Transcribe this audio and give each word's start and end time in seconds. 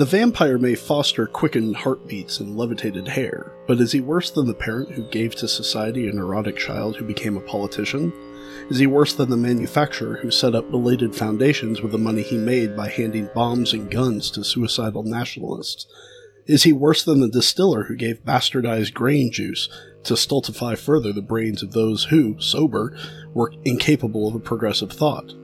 The 0.00 0.06
vampire 0.06 0.56
may 0.56 0.76
foster 0.76 1.26
quickened 1.26 1.76
heartbeats 1.76 2.40
and 2.40 2.56
levitated 2.56 3.06
hair, 3.06 3.52
but 3.66 3.82
is 3.82 3.92
he 3.92 4.00
worse 4.00 4.30
than 4.30 4.46
the 4.46 4.54
parent 4.54 4.92
who 4.92 5.02
gave 5.10 5.34
to 5.34 5.46
society 5.46 6.08
a 6.08 6.12
neurotic 6.14 6.56
child 6.56 6.96
who 6.96 7.04
became 7.04 7.36
a 7.36 7.42
politician? 7.42 8.10
Is 8.70 8.78
he 8.78 8.86
worse 8.86 9.12
than 9.12 9.28
the 9.28 9.36
manufacturer 9.36 10.16
who 10.16 10.30
set 10.30 10.54
up 10.54 10.70
belated 10.70 11.14
foundations 11.14 11.82
with 11.82 11.92
the 11.92 11.98
money 11.98 12.22
he 12.22 12.38
made 12.38 12.74
by 12.74 12.88
handing 12.88 13.28
bombs 13.34 13.74
and 13.74 13.90
guns 13.90 14.30
to 14.30 14.42
suicidal 14.42 15.02
nationalists? 15.02 15.86
Is 16.46 16.62
he 16.62 16.72
worse 16.72 17.04
than 17.04 17.20
the 17.20 17.28
distiller 17.28 17.84
who 17.84 17.94
gave 17.94 18.24
bastardized 18.24 18.94
grain 18.94 19.30
juice 19.30 19.68
to 20.04 20.16
stultify 20.16 20.76
further 20.76 21.12
the 21.12 21.20
brains 21.20 21.62
of 21.62 21.72
those 21.72 22.04
who, 22.04 22.40
sober, 22.40 22.96
were 23.34 23.52
incapable 23.66 24.28
of 24.28 24.34
a 24.34 24.40
progressive 24.40 24.92
thought? 24.92 25.34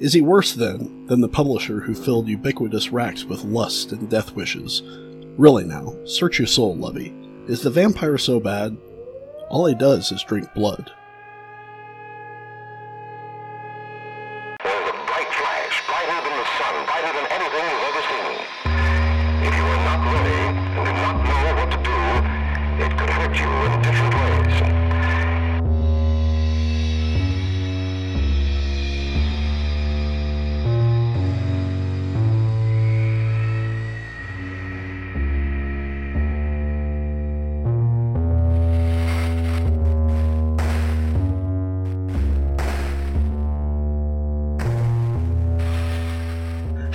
Is 0.00 0.12
he 0.12 0.20
worse, 0.20 0.52
then, 0.54 1.06
than 1.06 1.20
the 1.20 1.28
publisher 1.28 1.80
who 1.80 1.94
filled 1.94 2.28
ubiquitous 2.28 2.90
racks 2.90 3.24
with 3.24 3.44
lust 3.44 3.92
and 3.92 4.10
death 4.10 4.32
wishes? 4.32 4.82
Really 5.36 5.64
now, 5.64 5.94
search 6.04 6.38
your 6.38 6.46
soul, 6.46 6.76
Lovey. 6.76 7.14
Is 7.46 7.62
the 7.62 7.70
vampire 7.70 8.18
so 8.18 8.40
bad? 8.40 8.76
All 9.50 9.66
he 9.66 9.74
does 9.74 10.10
is 10.12 10.22
drink 10.22 10.52
blood. 10.54 10.90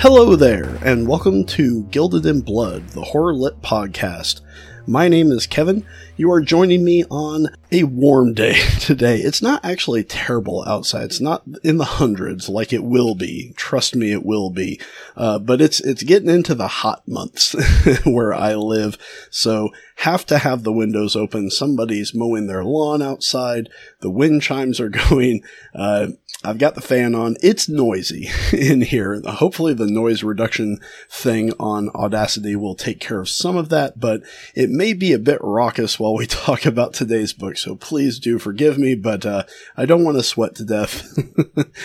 Hello 0.02 0.38
there, 0.38 0.80
and 0.81 1.09
welcome 1.09 1.44
to 1.47 1.83
Gilded 1.92 2.25
in 2.25 2.39
Blood, 2.39 2.88
the 2.92 3.02
horror 3.02 3.33
lit 3.33 3.61
podcast. 3.61 4.39
My 4.88 5.09
name 5.09 5.30
is 5.30 5.45
Kevin. 5.45 5.86
You 6.16 6.31
are 6.31 6.39
joining 6.39 6.86
me 6.86 7.03
on 7.11 7.47
a 7.69 7.83
warm 7.83 8.33
day 8.33 8.53
today. 8.80 9.17
It's 9.17 9.42
not 9.42 9.64
actually 9.66 10.05
terrible 10.05 10.64
outside. 10.66 11.03
It's 11.03 11.20
not 11.20 11.44
in 11.66 11.80
the 11.80 11.83
hundreds 11.83 12.47
like 12.47 12.72
it 12.72 12.86
will 12.86 13.14
be. 13.14 13.52
Trust 13.58 13.94
me, 13.94 14.14
it 14.14 14.25
will 14.25 14.50
be. 14.50 14.80
Uh, 15.17 15.38
but 15.38 15.59
it's 15.59 15.81
it's 15.81 16.03
getting 16.03 16.30
into 16.30 16.55
the 16.55 16.70
hot 16.70 17.05
months 17.05 17.53
where 18.05 18.33
I 18.33 18.55
live, 18.55 18.97
so 19.30 19.70
have 19.97 20.25
to 20.27 20.38
have 20.38 20.64
the 20.64 20.72
windows 20.72 21.17
open. 21.17 21.52
Somebody's 21.52 22.16
mowing 22.16 22.47
their 22.47 22.64
lawn 22.64 23.02
outside. 23.02 23.70
The 24.00 24.09
wind 24.09 24.44
chimes 24.44 24.80
are 24.80 24.89
going. 25.09 25.44
Uh, 25.75 26.08
I've 26.42 26.58
got 26.58 26.76
the 26.76 26.82
fan 26.82 27.16
on. 27.16 27.36
It's 27.44 27.68
noisy 27.68 28.30
in 28.54 28.82
here. 28.82 29.22
Hopefully, 29.26 29.73
the 29.73 29.88
noise 29.88 30.23
reduction 30.23 30.80
thing 31.09 31.52
on 31.59 31.90
Audacity 31.90 32.56
will 32.56 32.76
take 32.76 33.02
care 33.02 33.20
of 33.20 33.28
some 33.28 33.58
of 33.58 33.68
that, 33.70 34.00
but 34.00 34.22
it 34.56 34.70
may 34.70 34.94
be 34.94 35.12
a 35.12 35.20
bit 35.20 35.40
raucous 35.42 36.00
while 36.00 36.16
we 36.16 36.26
talk 36.28 36.66
about 36.66 36.94
today's 36.94 37.34
book. 37.34 37.58
So 37.58 37.76
please 37.76 38.20
do 38.20 38.40
forgive 38.40 38.78
me, 38.78 38.95
but 38.95 39.26
uh, 39.26 39.44
I 39.76 39.86
don't 39.86 40.06
want 40.06 40.17
to 40.17 40.23
sweat 40.23 40.56
to 40.56 40.64
death. 40.64 41.06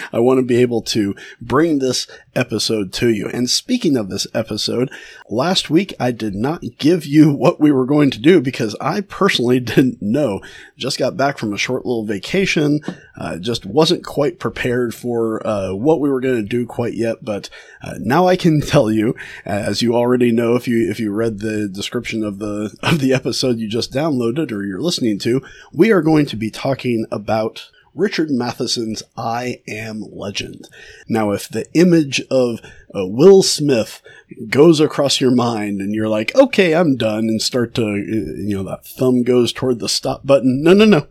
I 0.13 0.21
want 0.21 0.39
to 0.39 0.47
be 0.47 0.59
able 0.59 0.83
to 0.83 1.17
bring 1.41 1.81
this 1.81 2.07
episode 2.37 2.93
to 2.95 3.09
you. 3.09 3.29
And 3.29 3.49
speaking 3.49 3.97
of 3.97 4.09
this 4.09 4.27
episode, 4.35 4.91
last 5.29 5.71
week 5.71 5.95
I 5.99 6.11
did 6.11 6.35
not 6.35 6.63
give 6.79 7.07
you 7.07 7.33
what 7.35 7.61
we 7.61 7.73
were 7.73 7.87
going 7.87 8.11
to 8.11 8.19
do 8.19 8.41
because 8.41 8.77
I 8.81 9.01
personally 9.01 9.61
didn't 9.75 10.01
know. 10.01 10.41
Just 10.77 10.99
got 10.99 11.17
back 11.17 11.39
from 11.39 11.53
a 11.53 11.59
short 11.59 11.85
little 11.87 12.05
vacation. 12.05 12.81
Uh, 13.17 13.39
just 13.39 13.65
wasn't 13.65 14.05
quite 14.05 14.39
prepared 14.39 14.95
for 14.95 15.47
uh, 15.47 15.73
what 15.73 16.01
we 16.01 16.11
were 16.11 16.21
going 16.21 16.37
to 16.37 16.49
do 16.49 16.67
quite 16.67 16.95
yet, 16.95 17.25
but 17.25 17.49
uh, 17.83 17.95
now 18.01 18.27
I 18.27 18.37
can 18.37 18.61
tell 18.75 18.91
you, 18.91 19.15
as 19.45 19.83
you 19.83 19.95
already 19.95 20.33
know 20.33 20.57
if 20.57 20.67
you 20.67 20.91
if 20.91 20.99
you 20.99 21.13
read 21.13 21.41
the 21.41 21.69
description 21.69 22.25
of 22.25 22.39
the 22.39 22.77
of 22.83 23.01
the 23.01 23.13
episode 23.13 23.59
you 23.59 23.69
just 23.69 23.93
downloaded 23.93 24.53
or 24.53 24.65
you're 24.65 24.81
listening 24.81 25.19
to, 25.21 25.43
we 25.73 25.91
are 25.91 26.03
going 26.03 26.27
to 26.27 26.37
be 26.37 26.51
talking 26.51 27.07
about 27.11 27.71
Richard 27.95 28.31
Matheson's 28.31 29.03
I 29.17 29.63
Am 29.69 30.05
Legend. 30.11 30.69
Now, 31.09 31.31
if 31.31 31.49
the 31.49 31.67
image 31.75 32.21
of 32.31 32.61
uh, 32.95 33.07
Will 33.07 33.43
Smith 33.43 34.03
goes 34.49 34.81
across 34.81 35.21
your 35.21 35.31
mind 35.31 35.81
and 35.81 35.95
you're 35.95 36.09
like, 36.09 36.35
okay, 36.35 36.75
I'm 36.75 36.97
done, 36.97 37.29
and 37.29 37.41
start 37.41 37.75
to, 37.75 37.83
uh, 37.83 37.95
you 37.95 38.57
know, 38.57 38.63
that 38.65 38.87
thumb 38.87 39.23
goes 39.23 39.53
toward 39.53 39.79
the 39.79 39.89
stop 39.89 40.27
button. 40.27 40.63
No, 40.63 40.73
no, 40.73 40.85
no. 40.85 40.99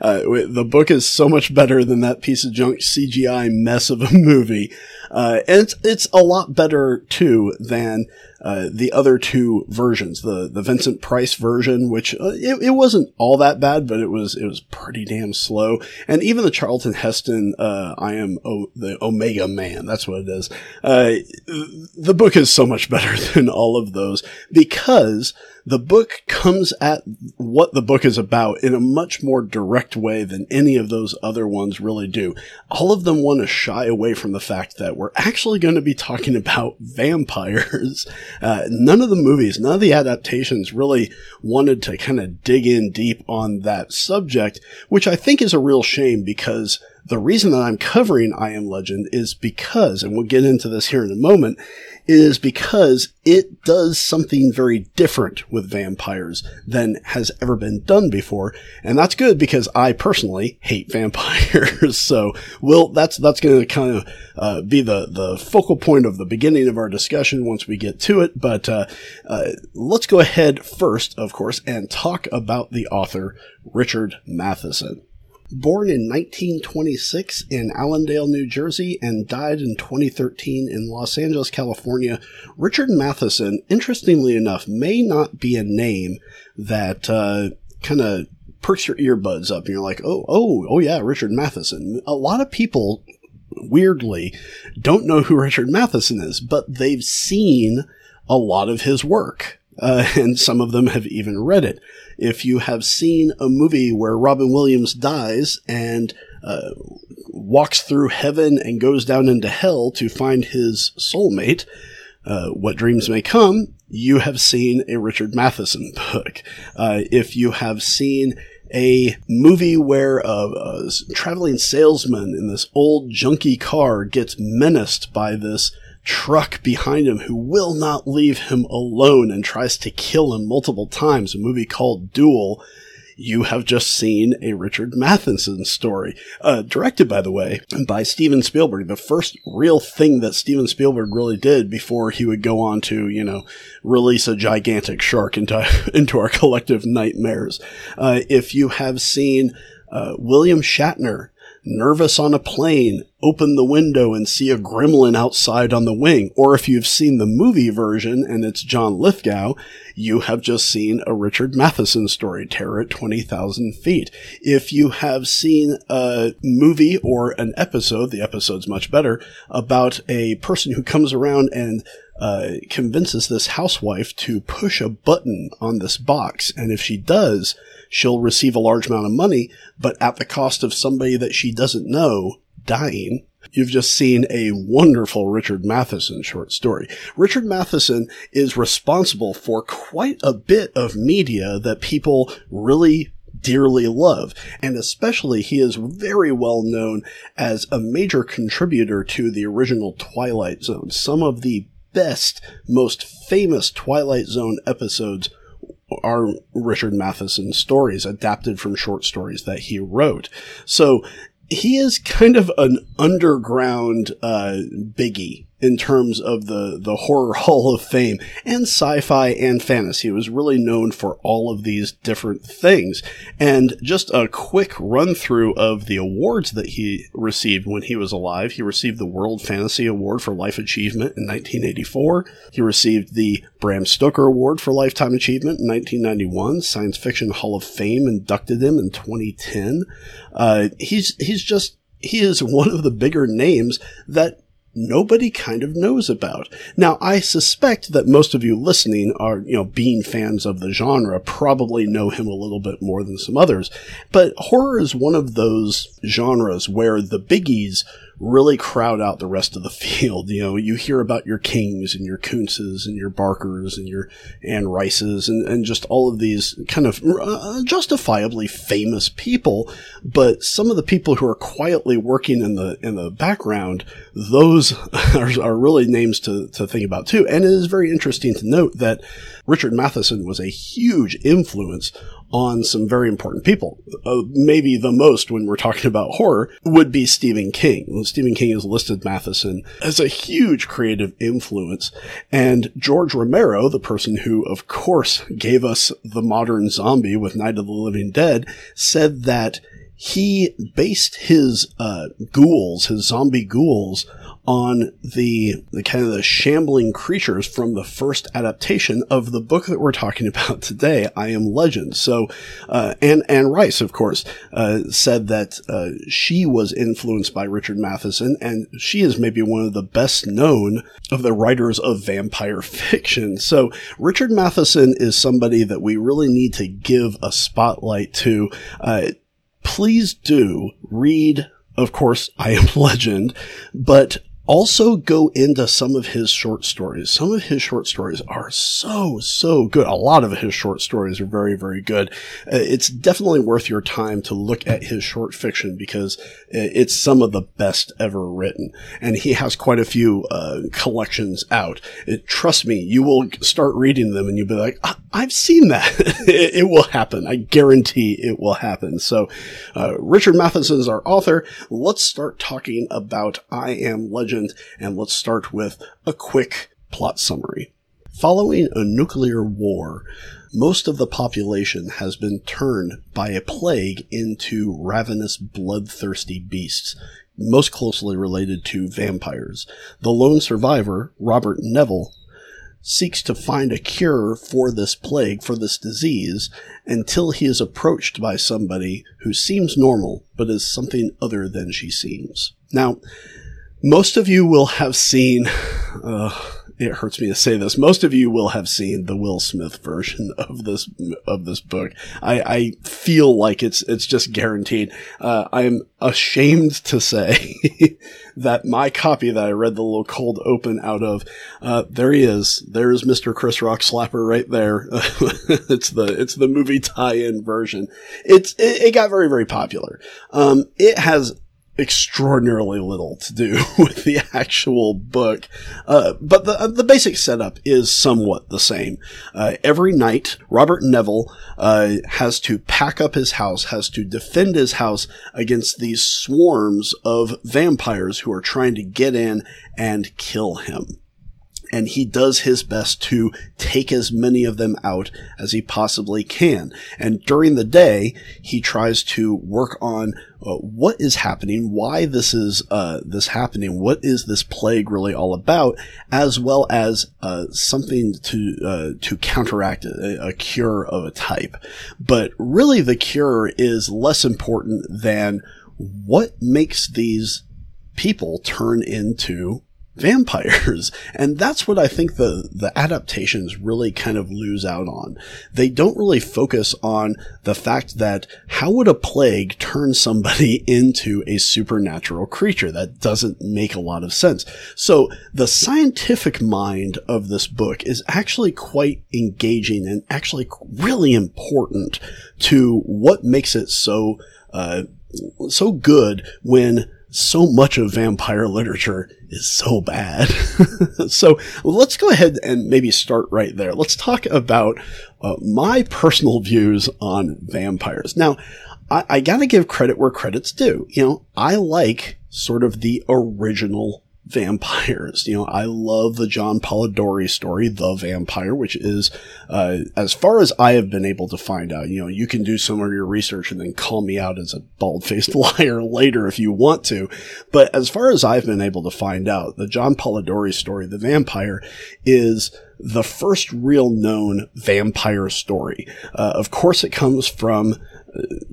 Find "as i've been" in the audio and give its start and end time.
528.10-528.60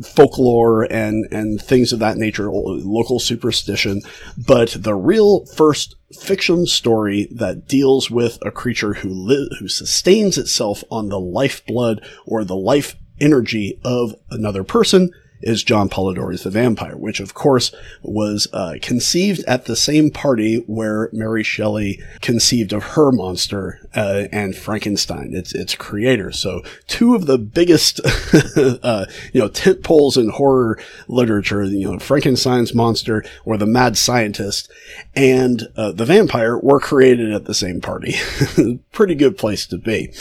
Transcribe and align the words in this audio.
folklore 0.03 0.83
and 0.91 1.27
and 1.31 1.61
things 1.61 1.91
of 1.91 1.99
that 1.99 2.17
nature, 2.17 2.51
local 2.51 3.19
superstition. 3.19 4.01
But 4.37 4.75
the 4.79 4.95
real 4.95 5.45
first 5.45 5.95
fiction 6.19 6.65
story 6.65 7.27
that 7.31 7.67
deals 7.67 8.09
with 8.09 8.39
a 8.41 8.51
creature 8.51 8.93
who 8.93 9.09
li- 9.09 9.49
who 9.59 9.67
sustains 9.67 10.37
itself 10.37 10.83
on 10.89 11.09
the 11.09 11.19
lifeblood 11.19 12.03
or 12.25 12.43
the 12.43 12.55
life 12.55 12.95
energy 13.19 13.79
of 13.83 14.15
another 14.31 14.63
person 14.63 15.11
is 15.41 15.63
John 15.63 15.89
Polidori's 15.89 16.43
The 16.43 16.49
Vampire, 16.49 16.97
which 16.97 17.19
of 17.19 17.33
course 17.33 17.73
was 18.01 18.47
uh, 18.53 18.75
conceived 18.81 19.43
at 19.45 19.65
the 19.65 19.75
same 19.75 20.11
party 20.11 20.57
where 20.67 21.09
Mary 21.13 21.43
Shelley 21.43 22.01
conceived 22.21 22.73
of 22.73 22.83
her 22.83 23.11
monster 23.11 23.79
uh, 23.95 24.27
and 24.31 24.55
Frankenstein, 24.55 25.33
its 25.33 25.53
its 25.53 25.75
creator. 25.75 26.31
So 26.31 26.61
two 26.87 27.15
of 27.15 27.25
the 27.25 27.37
biggest, 27.37 28.01
uh, 28.83 29.05
you 29.33 29.41
know, 29.41 29.47
tent 29.47 29.83
poles 29.83 30.17
in 30.17 30.29
horror 30.29 30.79
literature, 31.07 31.63
you 31.63 31.91
know, 31.91 31.99
Frankenstein's 31.99 32.73
monster 32.73 33.23
or 33.45 33.57
the 33.57 33.65
Mad 33.65 33.97
Scientist 33.97 34.71
and 35.15 35.67
uh, 35.75 35.91
the 35.91 36.05
Vampire 36.05 36.57
were 36.57 36.79
created 36.79 37.31
at 37.33 37.45
the 37.45 37.53
same 37.53 37.81
party. 37.81 38.15
Pretty 38.91 39.15
good 39.15 39.37
place 39.37 39.65
to 39.67 39.77
be. 39.77 40.13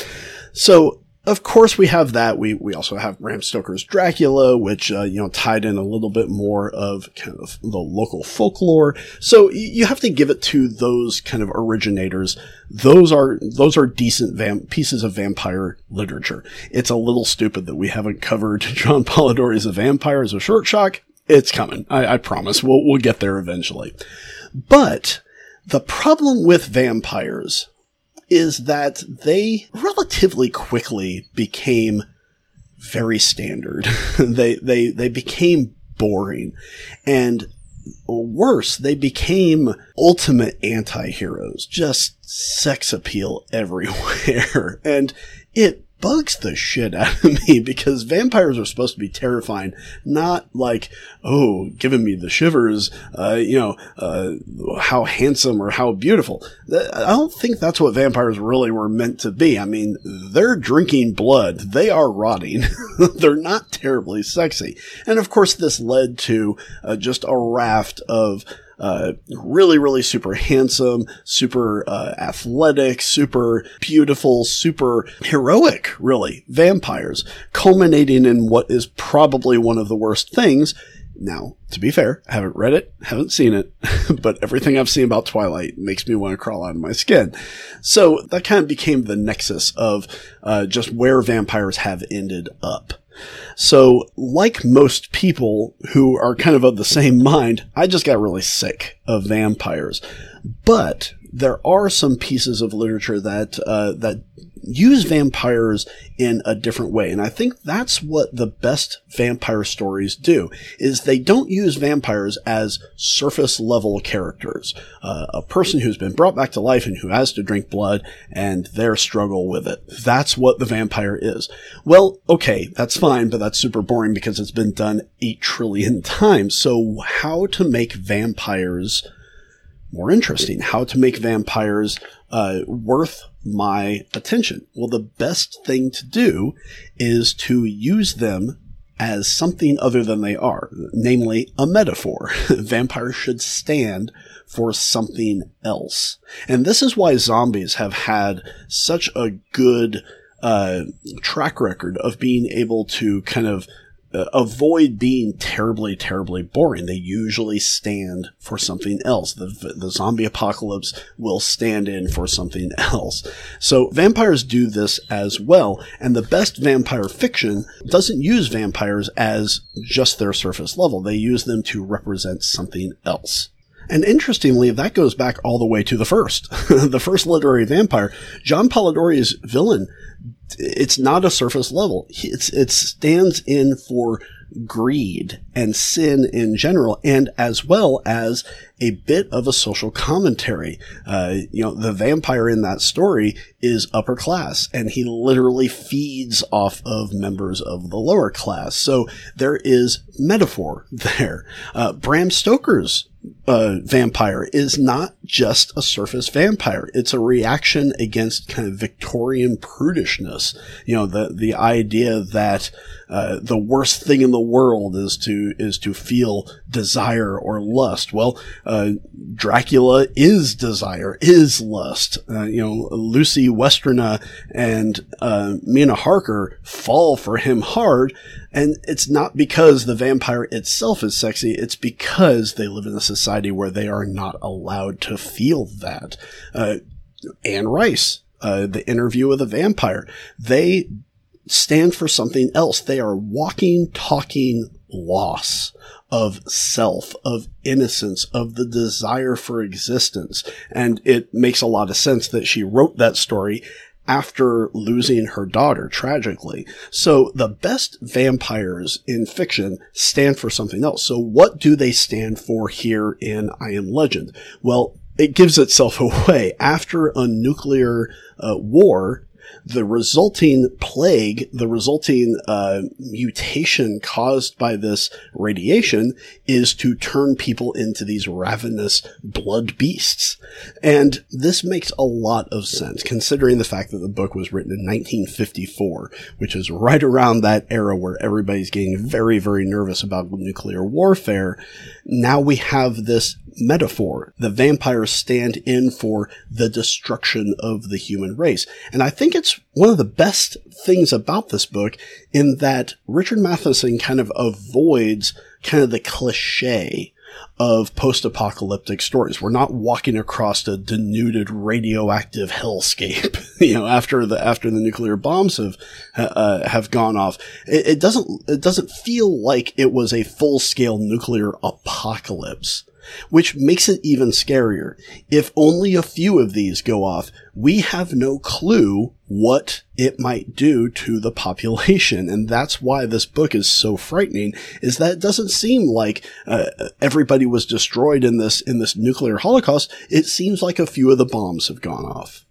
So 0.53 1.01
of 1.29 1.43
course, 1.43 1.77
we 1.77 1.89
have 1.89 2.13
that. 2.15 2.39
We 2.39 2.55
we 2.55 2.73
also 2.73 2.97
have 2.97 3.19
Bram 3.19 3.43
Stoker's 3.43 3.85
Dracula, 3.85 4.57
which 4.57 4.91
uh, 4.91 5.03
you 5.03 5.21
know 5.21 5.29
tied 5.29 5.67
in 5.67 5.77
a 5.77 5.83
little 5.83 6.09
bit 6.09 6.31
more 6.31 6.71
of 6.71 7.15
kind 7.15 7.37
of 7.39 7.59
the 7.61 7.79
local 7.79 8.25
folklore. 8.25 8.97
So 9.21 9.51
you 9.51 9.85
have 9.85 10.01
to 10.01 10.09
give 10.09 10.31
it 10.31 10.41
to 10.43 10.69
those 10.69 11.21
kind 11.21 11.43
of 11.43 11.51
originators. 11.55 12.39
Those 12.71 13.13
are 13.13 13.39
those 13.43 13.77
are 13.77 13.87
decent 13.87 14.71
pieces 14.71 15.05
of 15.05 15.13
vampire 15.13 15.77
literature. 15.91 16.45
It's 16.71 16.91
a 16.91 16.97
little 16.97 17.27
stupid 17.27 17.67
that 17.67 17.77
we 17.77 17.89
haven't 17.89 18.23
covered 18.23 18.61
John 18.63 19.05
Polidori's 19.05 19.67
A 19.67 19.73
Vampire 19.73 20.23
as 20.23 20.33
a 20.33 20.41
short 20.41 20.67
shock. 20.67 21.03
It's 21.27 21.53
coming. 21.53 21.85
I, 21.91 22.15
I 22.15 22.17
promise. 22.17 22.63
We'll 22.63 22.85
we'll 22.87 23.01
get 23.01 23.21
there 23.21 23.39
eventually. 23.39 23.95
But 24.55 25.21
the 25.67 25.81
problem 25.81 26.47
with 26.47 26.65
vampires 26.65 27.69
is 28.29 28.65
that 28.65 29.03
they 29.09 29.67
relatively 29.73 30.51
quickly 30.51 31.27
became 31.35 32.03
very 32.79 33.19
standard. 33.19 33.85
they, 34.19 34.57
they, 34.57 34.91
they 34.91 35.09
became 35.09 35.75
boring. 35.97 36.53
And 37.07 37.47
worse, 38.07 38.77
they 38.77 38.95
became 38.95 39.75
ultimate 39.97 40.59
anti-heroes, 40.63 41.67
just 41.67 42.17
sex 42.29 42.93
appeal 42.93 43.45
everywhere. 43.53 44.81
and 44.85 45.13
it 45.55 45.88
bugs 46.01 46.37
the 46.37 46.55
shit 46.55 46.95
out 46.95 47.25
of 47.25 47.49
me 47.49 47.61
because 47.65 48.03
vampires 48.03 48.59
are 48.59 48.65
supposed 48.65 48.95
to 48.95 49.01
be 49.01 49.09
terrifying, 49.09 49.75
not 50.05 50.47
like, 50.55 50.91
oh, 51.25 51.71
giving 51.79 52.05
me 52.05 52.15
the 52.15 52.31
shivers, 52.31 52.91
uh, 53.19 53.35
you 53.35 53.59
know, 53.59 53.77
uh, 53.97 54.35
how 54.81 55.05
handsome 55.05 55.61
or 55.61 55.71
how 55.71 55.93
beautiful. 55.93 56.45
I 56.73 57.07
don't 57.07 57.33
think 57.33 57.59
that's 57.59 57.81
what 57.81 57.95
vampires 57.95 58.39
really 58.39 58.71
were 58.71 58.89
meant 58.89 59.21
to 59.21 59.31
be. 59.31 59.59
I 59.59 59.65
mean, 59.65 59.97
they're 60.05 60.57
drinking 60.57 61.15
blood. 61.15 61.59
They 61.59 61.91
are 61.91 62.11
rotting. 62.11 62.63
they're 63.17 63.37
not 63.37 63.73
terribly 63.73 64.23
sexy. 64.23 64.77
And 65.07 65.19
of 65.19 65.31
course, 65.31 65.55
this 65.55 65.81
led 65.81 66.19
to 66.19 66.57
uh, 66.83 66.97
just 66.97 67.25
a 67.27 67.37
raft 67.37 68.01
of 68.09 68.45
uh, 68.79 69.13
really, 69.31 69.79
really 69.79 70.03
super 70.03 70.35
handsome, 70.35 71.07
super 71.25 71.85
uh, 71.87 72.15
athletic, 72.19 73.03
super 73.03 73.65
beautiful, 73.81 74.45
super 74.45 75.07
heroic, 75.25 75.91
really, 75.99 76.45
vampires, 76.49 77.25
culminating 77.53 78.25
in 78.25 78.49
what 78.49 78.71
is 78.71 78.87
probably 78.87 79.59
one 79.59 79.79
of 79.79 79.89
the 79.89 79.97
worst 79.97 80.35
things. 80.35 80.75
Now, 81.21 81.57
to 81.73 81.81
be 81.81 81.91
fair, 81.91 82.23
I 82.29 82.35
haven't 82.35 82.55
read 82.55 82.75
it, 82.75 82.95
haven't 83.03 83.33
seen 83.33 83.53
it, 83.53 83.73
but 84.23 84.39
everything 84.41 84.79
I've 84.79 84.89
seen 84.89 85.05
about 85.05 85.27
Twilight 85.27 85.77
makes 85.77 86.07
me 86.07 86.15
want 86.15 86.33
to 86.33 86.37
crawl 86.37 86.65
out 86.65 86.77
of 86.77 86.81
my 86.81 86.93
skin. 86.93 87.35
So 87.81 88.23
that 88.31 88.45
kind 88.45 88.61
of 88.63 88.69
became 88.69 89.05
the 89.05 89.17
nexus 89.17 89.73
of 89.77 90.07
uh, 90.45 90.67
just 90.67 90.93
where 90.93 91.21
vampires 91.21 91.79
have 91.79 92.05
ended 92.11 92.49
up. 92.63 92.95
So, 93.57 94.05
like 94.17 94.65
most 94.65 95.13
people 95.13 95.75
who 95.93 96.17
are 96.19 96.35
kind 96.35 96.57
of 96.57 96.65
of 96.65 96.77
the 96.77 96.85
same 96.85 97.23
mind, 97.23 97.67
I 97.75 97.87
just 97.87 98.05
got 98.05 98.21
really 98.21 98.43
sick 98.43 99.01
of 99.07 99.25
vampires. 99.25 100.01
But 100.65 101.15
there 101.33 101.65
are 101.67 101.91
some 101.91 102.17
pieces 102.17 102.63
of 102.63 102.73
literature 102.73 103.21
that 103.21 103.59
uh, 103.67 103.93
that 103.93 104.23
use 104.63 105.05
vampires 105.05 105.87
in 106.19 106.43
a 106.45 106.55
different 106.55 106.93
way. 106.93 107.11
And 107.11 107.21
I 107.21 107.29
think 107.29 107.63
that's 107.63 108.03
what 108.03 108.35
the 108.35 108.47
best 108.47 109.01
vampire 109.09 109.65
stories 109.65 110.17
do, 110.17 110.51
is 110.79 111.03
they 111.03 111.19
don't 111.19 111.51
use 111.51 111.77
vampires 111.77 112.37
as 112.47 112.79
surface 112.97 113.61
level 113.61 114.01
characters. 114.01 114.75
Uh, 115.03 115.27
a 115.35 115.43
person 115.43 115.81
who's 115.81 115.99
been 115.99 116.15
brought 116.15 116.35
back 116.35 116.53
to 116.53 116.61
life 116.61 116.87
and 116.87 116.99
who 116.99 117.09
has 117.09 117.33
to 117.33 117.43
drink 117.43 117.71
blood 117.71 118.03
and 118.33 118.67
their 118.67 118.97
struggle 118.97 119.49
with 119.49 119.67
it. 119.67 119.83
That's 120.05 120.37
what 120.37 120.59
the 120.59 120.65
vampire 120.65 121.19
is. 121.21 121.49
Well, 121.85 122.19
okay, 122.29 122.69
that's 122.77 122.97
fine, 122.97 123.31
but 123.31 123.41
that's 123.41 123.59
super 123.59 123.83
boring 123.83 124.15
because 124.15 124.41
it's 124.41 124.51
been 124.51 124.73
done 124.73 125.03
eight 125.21 125.41
trillion 125.41 126.03
times. 126.03 126.57
So 126.57 126.99
how 127.07 127.47
to 127.47 127.65
make 127.65 127.93
vampires 127.93 129.07
more 129.93 130.11
interesting? 130.11 130.61
How 130.61 130.85
to 130.85 130.99
make 130.99 131.17
vampires 131.17 131.99
uh, 132.31 132.61
worth 132.67 133.25
my 133.55 134.07
attention? 134.15 134.67
Well, 134.75 134.89
the 134.89 134.99
best 134.99 135.65
thing 135.65 135.91
to 135.93 136.07
do 136.07 136.55
is 136.99 137.35
to 137.35 137.65
use 137.65 138.15
them 138.15 138.59
as 138.99 139.31
something 139.31 139.79
other 139.81 140.03
than 140.03 140.23
they 140.23 140.37
are, 140.37 140.71
namely 140.93 141.53
a 141.57 141.67
metaphor. 141.67 142.31
Vampires 142.49 143.15
should 143.15 143.41
stand 143.41 144.11
for 144.47 144.73
something 144.73 145.43
else. 145.65 146.19
And 146.49 146.65
this 146.65 146.83
is 146.83 146.97
why 146.97 147.17
zombies 147.17 147.75
have 147.75 147.93
had 147.93 148.43
such 148.67 149.11
a 149.15 149.31
good 149.53 150.03
uh, 150.43 150.83
track 151.21 151.61
record 151.61 151.97
of 151.99 152.19
being 152.19 152.47
able 152.47 152.85
to 152.85 153.23
kind 153.23 153.47
of 153.47 153.67
uh, 154.13 154.25
avoid 154.33 154.99
being 154.99 155.35
terribly, 155.35 155.95
terribly 155.95 156.43
boring. 156.43 156.87
They 156.87 156.95
usually 156.95 157.59
stand 157.59 158.29
for 158.39 158.57
something 158.59 159.01
else. 159.05 159.35
The, 159.35 159.75
the 159.77 159.91
zombie 159.91 160.25
apocalypse 160.25 160.99
will 161.19 161.41
stand 161.41 161.89
in 161.89 162.09
for 162.09 162.27
something 162.27 162.71
else. 162.79 163.27
So 163.59 163.91
vampires 163.91 164.45
do 164.45 164.67
this 164.67 164.99
as 165.11 165.39
well. 165.39 165.85
And 166.01 166.17
the 166.17 166.23
best 166.23 166.57
vampire 166.57 167.09
fiction 167.09 167.65
doesn't 167.87 168.23
use 168.23 168.49
vampires 168.49 169.09
as 169.11 169.61
just 169.83 170.19
their 170.19 170.33
surface 170.33 170.79
level. 170.79 171.01
They 171.01 171.17
use 171.17 171.45
them 171.45 171.63
to 171.65 171.85
represent 171.85 172.43
something 172.43 172.93
else. 173.05 173.51
And 173.91 174.05
interestingly, 174.05 174.71
that 174.71 174.95
goes 174.95 175.15
back 175.15 175.39
all 175.45 175.59
the 175.59 175.67
way 175.67 175.83
to 175.85 175.97
the 175.97 176.05
first, 176.05 176.51
the 176.69 177.01
first 177.01 177.27
literary 177.27 177.65
vampire. 177.65 178.13
John 178.43 178.69
Polidori's 178.69 179.37
villain 179.43 179.89
it's 180.59 180.99
not 180.99 181.25
a 181.25 181.31
surface 181.31 181.71
level. 181.71 182.07
It's, 182.09 182.49
it 182.51 182.71
stands 182.71 183.43
in 183.47 183.77
for 183.77 184.21
greed 184.65 185.41
and 185.55 185.77
sin 185.77 186.29
in 186.33 186.57
general, 186.57 186.99
and 187.05 187.29
as 187.37 187.65
well 187.65 188.01
as 188.07 188.45
a 188.81 188.93
bit 188.93 189.29
of 189.31 189.47
a 189.47 189.53
social 189.53 189.91
commentary. 189.91 190.79
Uh, 191.07 191.39
you 191.51 191.63
know, 191.63 191.75
the 191.75 191.93
vampire 191.93 192.49
in 192.49 192.63
that 192.63 192.81
story 192.81 193.37
is 193.61 193.89
upper 193.93 194.17
class, 194.17 194.69
and 194.73 194.91
he 194.91 195.05
literally 195.05 195.69
feeds 195.69 196.43
off 196.51 196.81
of 196.87 197.13
members 197.13 197.61
of 197.61 197.91
the 197.91 197.99
lower 197.99 198.31
class. 198.31 198.75
So 198.75 199.07
there 199.37 199.57
is 199.65 200.01
metaphor 200.19 200.87
there. 200.93 201.45
Uh, 201.75 201.93
Bram 201.93 202.31
Stoker's 202.31 203.08
uh, 203.47 203.79
vampire 203.83 204.49
is 204.53 204.79
not 204.79 205.15
just 205.25 205.73
a 205.77 205.83
surface 205.83 206.29
vampire. 206.29 206.89
It's 206.95 207.13
a 207.13 207.19
reaction 207.19 207.93
against 207.99 208.49
kind 208.49 208.69
of 208.69 208.75
Victorian 208.75 209.57
prudishness. 209.57 210.57
You 210.87 210.97
know, 210.97 211.07
the 211.07 211.31
the 211.35 211.55
idea 211.55 212.21
that 212.21 212.71
uh, 213.09 213.39
the 213.41 213.57
worst 213.57 214.03
thing 214.03 214.21
in 214.21 214.31
the 214.31 214.41
world 214.41 214.97
is 214.97 215.17
to 215.19 215.55
is 215.59 215.79
to 215.79 215.95
feel 215.95 216.47
desire 216.69 217.39
or 217.39 217.61
lust. 217.61 218.13
Well, 218.13 218.39
uh, 218.67 218.93
Dracula 219.35 220.07
is 220.15 220.55
desire, 220.55 221.17
is 221.21 221.61
lust. 221.61 222.19
Uh, 222.29 222.45
you 222.45 222.61
know, 222.61 222.89
Lucy 222.93 223.49
Westenra 223.49 224.23
and 224.55 225.07
uh, 225.21 225.57
Mina 225.63 225.95
Harker 225.95 226.59
fall 226.63 227.17
for 227.17 227.39
him 227.39 227.63
hard, 227.63 228.15
and 228.59 228.77
it's 228.83 229.09
not 229.09 229.37
because 229.37 229.87
the 229.87 229.95
vampire 229.95 230.49
itself 230.51 231.05
is 231.05 231.17
sexy. 231.17 231.53
It's 231.53 231.77
because 231.77 232.55
they 232.55 232.67
live 232.67 232.87
in 232.87 232.97
a 232.97 233.01
society 233.01 233.53
where 233.53 233.71
they 233.71 233.87
are 233.87 234.05
not 234.05 234.37
allowed 234.43 235.01
to 235.03 235.17
feel 235.17 235.67
that. 235.67 236.17
Uh, 236.53 236.79
Anne 237.45 237.69
Rice. 237.69 238.23
Uh, 238.41 238.67
the 238.67 238.89
interview 238.89 239.29
with 239.29 239.41
a 239.41 239.47
vampire. 239.47 240.09
They 240.39 240.89
stand 241.47 241.95
for 241.95 242.09
something 242.09 242.51
else. 242.53 242.81
They 242.81 242.99
are 242.99 243.17
walking, 243.17 243.91
talking 243.93 244.71
loss 244.91 245.73
of 246.11 246.41
self, 246.49 247.15
of 247.25 247.49
innocence, 247.63 248.25
of 248.27 248.57
the 248.57 248.67
desire 248.67 249.37
for 249.37 249.63
existence. 249.63 250.43
And 250.71 251.01
it 251.05 251.33
makes 251.33 251.61
a 251.61 251.67
lot 251.67 251.91
of 251.91 251.97
sense 251.97 252.27
that 252.29 252.47
she 252.47 252.63
wrote 252.65 252.97
that 252.97 253.17
story 253.17 253.63
after 254.09 254.71
losing 254.73 255.27
her 255.27 255.47
daughter 255.47 255.87
tragically. 255.87 256.67
So 256.91 257.31
the 257.35 257.49
best 257.49 257.99
vampires 258.01 259.01
in 259.07 259.27
fiction 259.27 259.79
stand 259.93 260.39
for 260.39 260.51
something 260.51 260.83
else. 260.83 261.05
So 261.05 261.19
what 261.19 261.59
do 261.59 261.77
they 261.77 261.93
stand 261.93 262.41
for 262.41 262.69
here 262.69 263.19
in 263.21 263.51
I 263.61 263.73
Am 263.73 263.93
Legend? 263.93 264.35
Well, 264.63 264.95
it 265.19 265.35
gives 265.35 265.59
itself 265.59 266.01
away. 266.01 266.55
After 266.59 267.13
a 267.15 267.27
nuclear 267.27 268.09
uh, 268.39 268.57
war, 268.57 269.25
the 269.65 269.85
resulting 269.85 270.69
plague, 270.81 271.49
the 271.53 271.69
resulting 271.69 272.39
uh, 272.49 272.83
mutation 272.99 274.01
caused 274.01 274.59
by 274.59 274.77
this 274.77 275.11
radiation 275.35 276.15
is 276.47 276.75
to 276.75 276.95
turn 276.95 277.37
people 277.37 277.73
into 277.75 278.05
these 278.05 278.27
ravenous 278.27 279.03
blood 279.23 279.77
beasts. 279.77 280.37
And 280.83 281.25
this 281.31 281.63
makes 281.63 281.93
a 281.99 282.05
lot 282.05 282.49
of 282.51 282.67
sense 282.67 283.03
considering 283.03 283.59
the 283.59 283.65
fact 283.65 283.91
that 283.91 283.99
the 283.99 284.09
book 284.09 284.35
was 284.35 284.53
written 284.53 284.73
in 284.73 284.87
1954, 284.87 286.11
which 286.39 286.57
is 286.57 286.71
right 286.71 287.03
around 287.03 287.41
that 287.41 287.67
era 287.71 287.97
where 287.97 288.21
everybody's 288.23 288.71
getting 288.71 288.97
very, 288.99 289.39
very 289.39 289.65
nervous 289.65 290.03
about 290.03 290.31
nuclear 290.31 290.85
warfare. 290.85 291.63
Now 292.05 292.41
we 292.41 292.57
have 292.57 293.05
this 293.05 293.37
metaphor. 293.61 294.35
The 294.39 294.51
vampires 294.51 295.11
stand 295.11 295.59
in 295.59 295.91
for 295.91 296.31
the 296.51 296.69
destruction 296.69 297.55
of 297.59 297.89
the 297.89 297.99
human 297.99 298.37
race. 298.37 298.67
And 298.93 299.03
I 299.03 299.11
think 299.11 299.35
it's 299.35 299.61
one 299.73 299.89
of 299.89 299.99
the 299.99 300.05
best 300.05 300.57
things 300.85 301.13
about 301.13 301.49
this 301.49 301.67
book 301.67 301.97
in 302.33 302.57
that 302.59 302.95
Richard 303.07 303.39
Matheson 303.39 303.99
kind 303.99 304.21
of 304.21 304.33
avoids 304.37 305.35
kind 305.63 305.83
of 305.83 305.91
the 305.91 306.01
cliche 306.01 307.13
of 307.61 307.95
post-apocalyptic 307.97 309.03
stories. 309.03 309.41
We're 309.41 309.51
not 309.51 309.73
walking 309.73 310.17
across 310.17 310.67
a 310.69 310.77
denuded 310.77 311.51
radioactive 311.51 312.51
hellscape, 312.51 313.45
you 313.61 313.75
know, 313.75 313.87
after 313.87 314.25
the 314.27 314.43
after 314.45 314.71
the 314.71 314.81
nuclear 314.81 315.17
bombs 315.17 315.57
have 315.57 315.77
uh, 316.17 316.69
have 316.69 316.91
gone 316.91 317.17
off. 317.17 317.39
It, 317.67 317.87
it 317.87 318.01
doesn't 318.01 318.49
it 318.49 318.61
doesn't 318.61 318.91
feel 318.91 319.43
like 319.43 319.75
it 319.77 319.93
was 319.93 320.13
a 320.13 320.23
full-scale 320.23 320.99
nuclear 320.99 321.53
apocalypse 321.63 322.85
which 323.31 323.55
makes 323.55 323.89
it 323.89 324.01
even 324.03 324.31
scarier. 324.31 324.95
If 325.31 325.53
only 325.57 325.95
a 325.95 326.03
few 326.03 326.39
of 326.39 326.53
these 326.53 326.83
go 326.83 327.05
off, 327.05 327.31
we 327.55 327.81
have 327.81 328.13
no 328.13 328.39
clue 328.39 329.13
what 329.27 329.83
it 329.97 330.19
might 330.19 330.55
do 330.55 330.89
to 330.89 331.21
the 331.21 331.33
population. 331.33 332.29
And 332.29 332.49
that's 332.49 332.81
why 332.81 333.07
this 333.07 333.27
book 333.27 333.55
is 333.55 333.71
so 333.71 333.97
frightening 333.97 334.55
is 334.81 334.99
that 334.99 335.13
it 335.13 335.21
doesn't 335.21 335.51
seem 335.51 335.87
like 335.87 336.25
uh, 336.47 336.67
everybody 337.01 337.47
was 337.47 337.67
destroyed 337.67 338.25
in 338.25 338.39
this, 338.39 338.61
in 338.61 338.79
this 338.79 338.97
nuclear 338.97 339.39
holocaust. 339.39 339.93
It 340.09 340.25
seems 340.25 340.63
like 340.63 340.79
a 340.79 340.87
few 340.87 341.11
of 341.11 341.19
the 341.19 341.27
bombs 341.27 341.69
have 341.69 341.81
gone 341.81 342.05
off. 342.05 342.45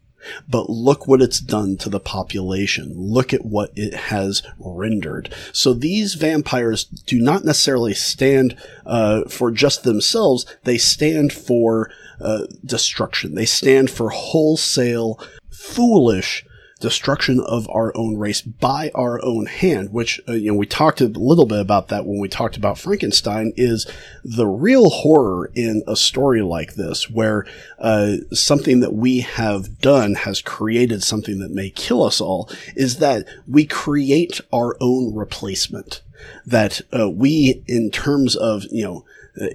But 0.48 0.70
look 0.70 1.08
what 1.08 1.22
it's 1.22 1.40
done 1.40 1.78
to 1.78 1.90
the 1.90 2.00
population. 2.00 2.94
Look 2.96 3.34
at 3.34 3.46
what 3.46 3.72
it 3.76 3.94
has 3.94 4.44
rendered. 4.60 5.34
So 5.52 5.74
these 5.74 6.16
vampires 6.16 6.86
do 6.86 7.20
not 7.20 7.44
necessarily 7.44 7.94
stand 7.94 8.58
uh, 8.86 9.24
for 9.26 9.52
just 9.52 9.84
themselves. 9.84 10.46
They 10.63 10.78
stand 10.78 11.34
for 11.34 11.92
uh, 12.20 12.48
destruction. 12.66 13.36
They 13.36 13.46
stand 13.46 13.90
for 13.90 14.10
wholesale, 14.10 15.20
foolish 15.50 16.46
destruction 16.78 17.40
of 17.40 17.70
our 17.70 17.92
own 17.96 18.18
race 18.18 18.42
by 18.42 18.92
our 18.94 19.24
own 19.24 19.46
hand, 19.46 19.92
which, 19.92 20.22
uh, 20.28 20.34
you 20.34 20.52
know, 20.52 20.58
we 20.58 20.66
talked 20.66 21.02
a 21.02 21.08
little 21.08 21.46
bit 21.46 21.60
about 21.60 21.88
that 21.90 22.06
when 22.06 22.20
we 22.20 22.28
talked 22.28 22.58
about 22.58 22.78
Frankenstein, 22.78 23.54
is 23.58 23.88
the 24.24 24.48
real 24.48 24.90
horror 24.90 25.52
in 25.56 25.84
a 25.88 25.96
story 25.96 26.42
like 26.42 26.76
this, 26.76 27.10
where 27.10 27.46
uh, 27.80 28.18
something 28.32 28.80
that 28.80 28.94
we 28.94 29.20
have 29.20 29.80
done 29.80 30.16
has 30.16 30.42
created 30.42 31.04
something 31.04 31.40
that 31.40 31.52
may 31.52 31.70
kill 31.70 32.04
us 32.04 32.22
all, 32.22 32.50
is 32.76 32.98
that 33.00 33.26
we 33.48 33.66
create 33.66 34.40
our 34.54 34.76
own 34.80 35.13
replacement. 35.16 36.02
That 36.46 36.82
uh, 36.98 37.10
we, 37.10 37.63
in 37.68 37.92
terms 37.92 38.36
of, 38.36 38.63
you 38.72 38.84
know, 38.84 39.06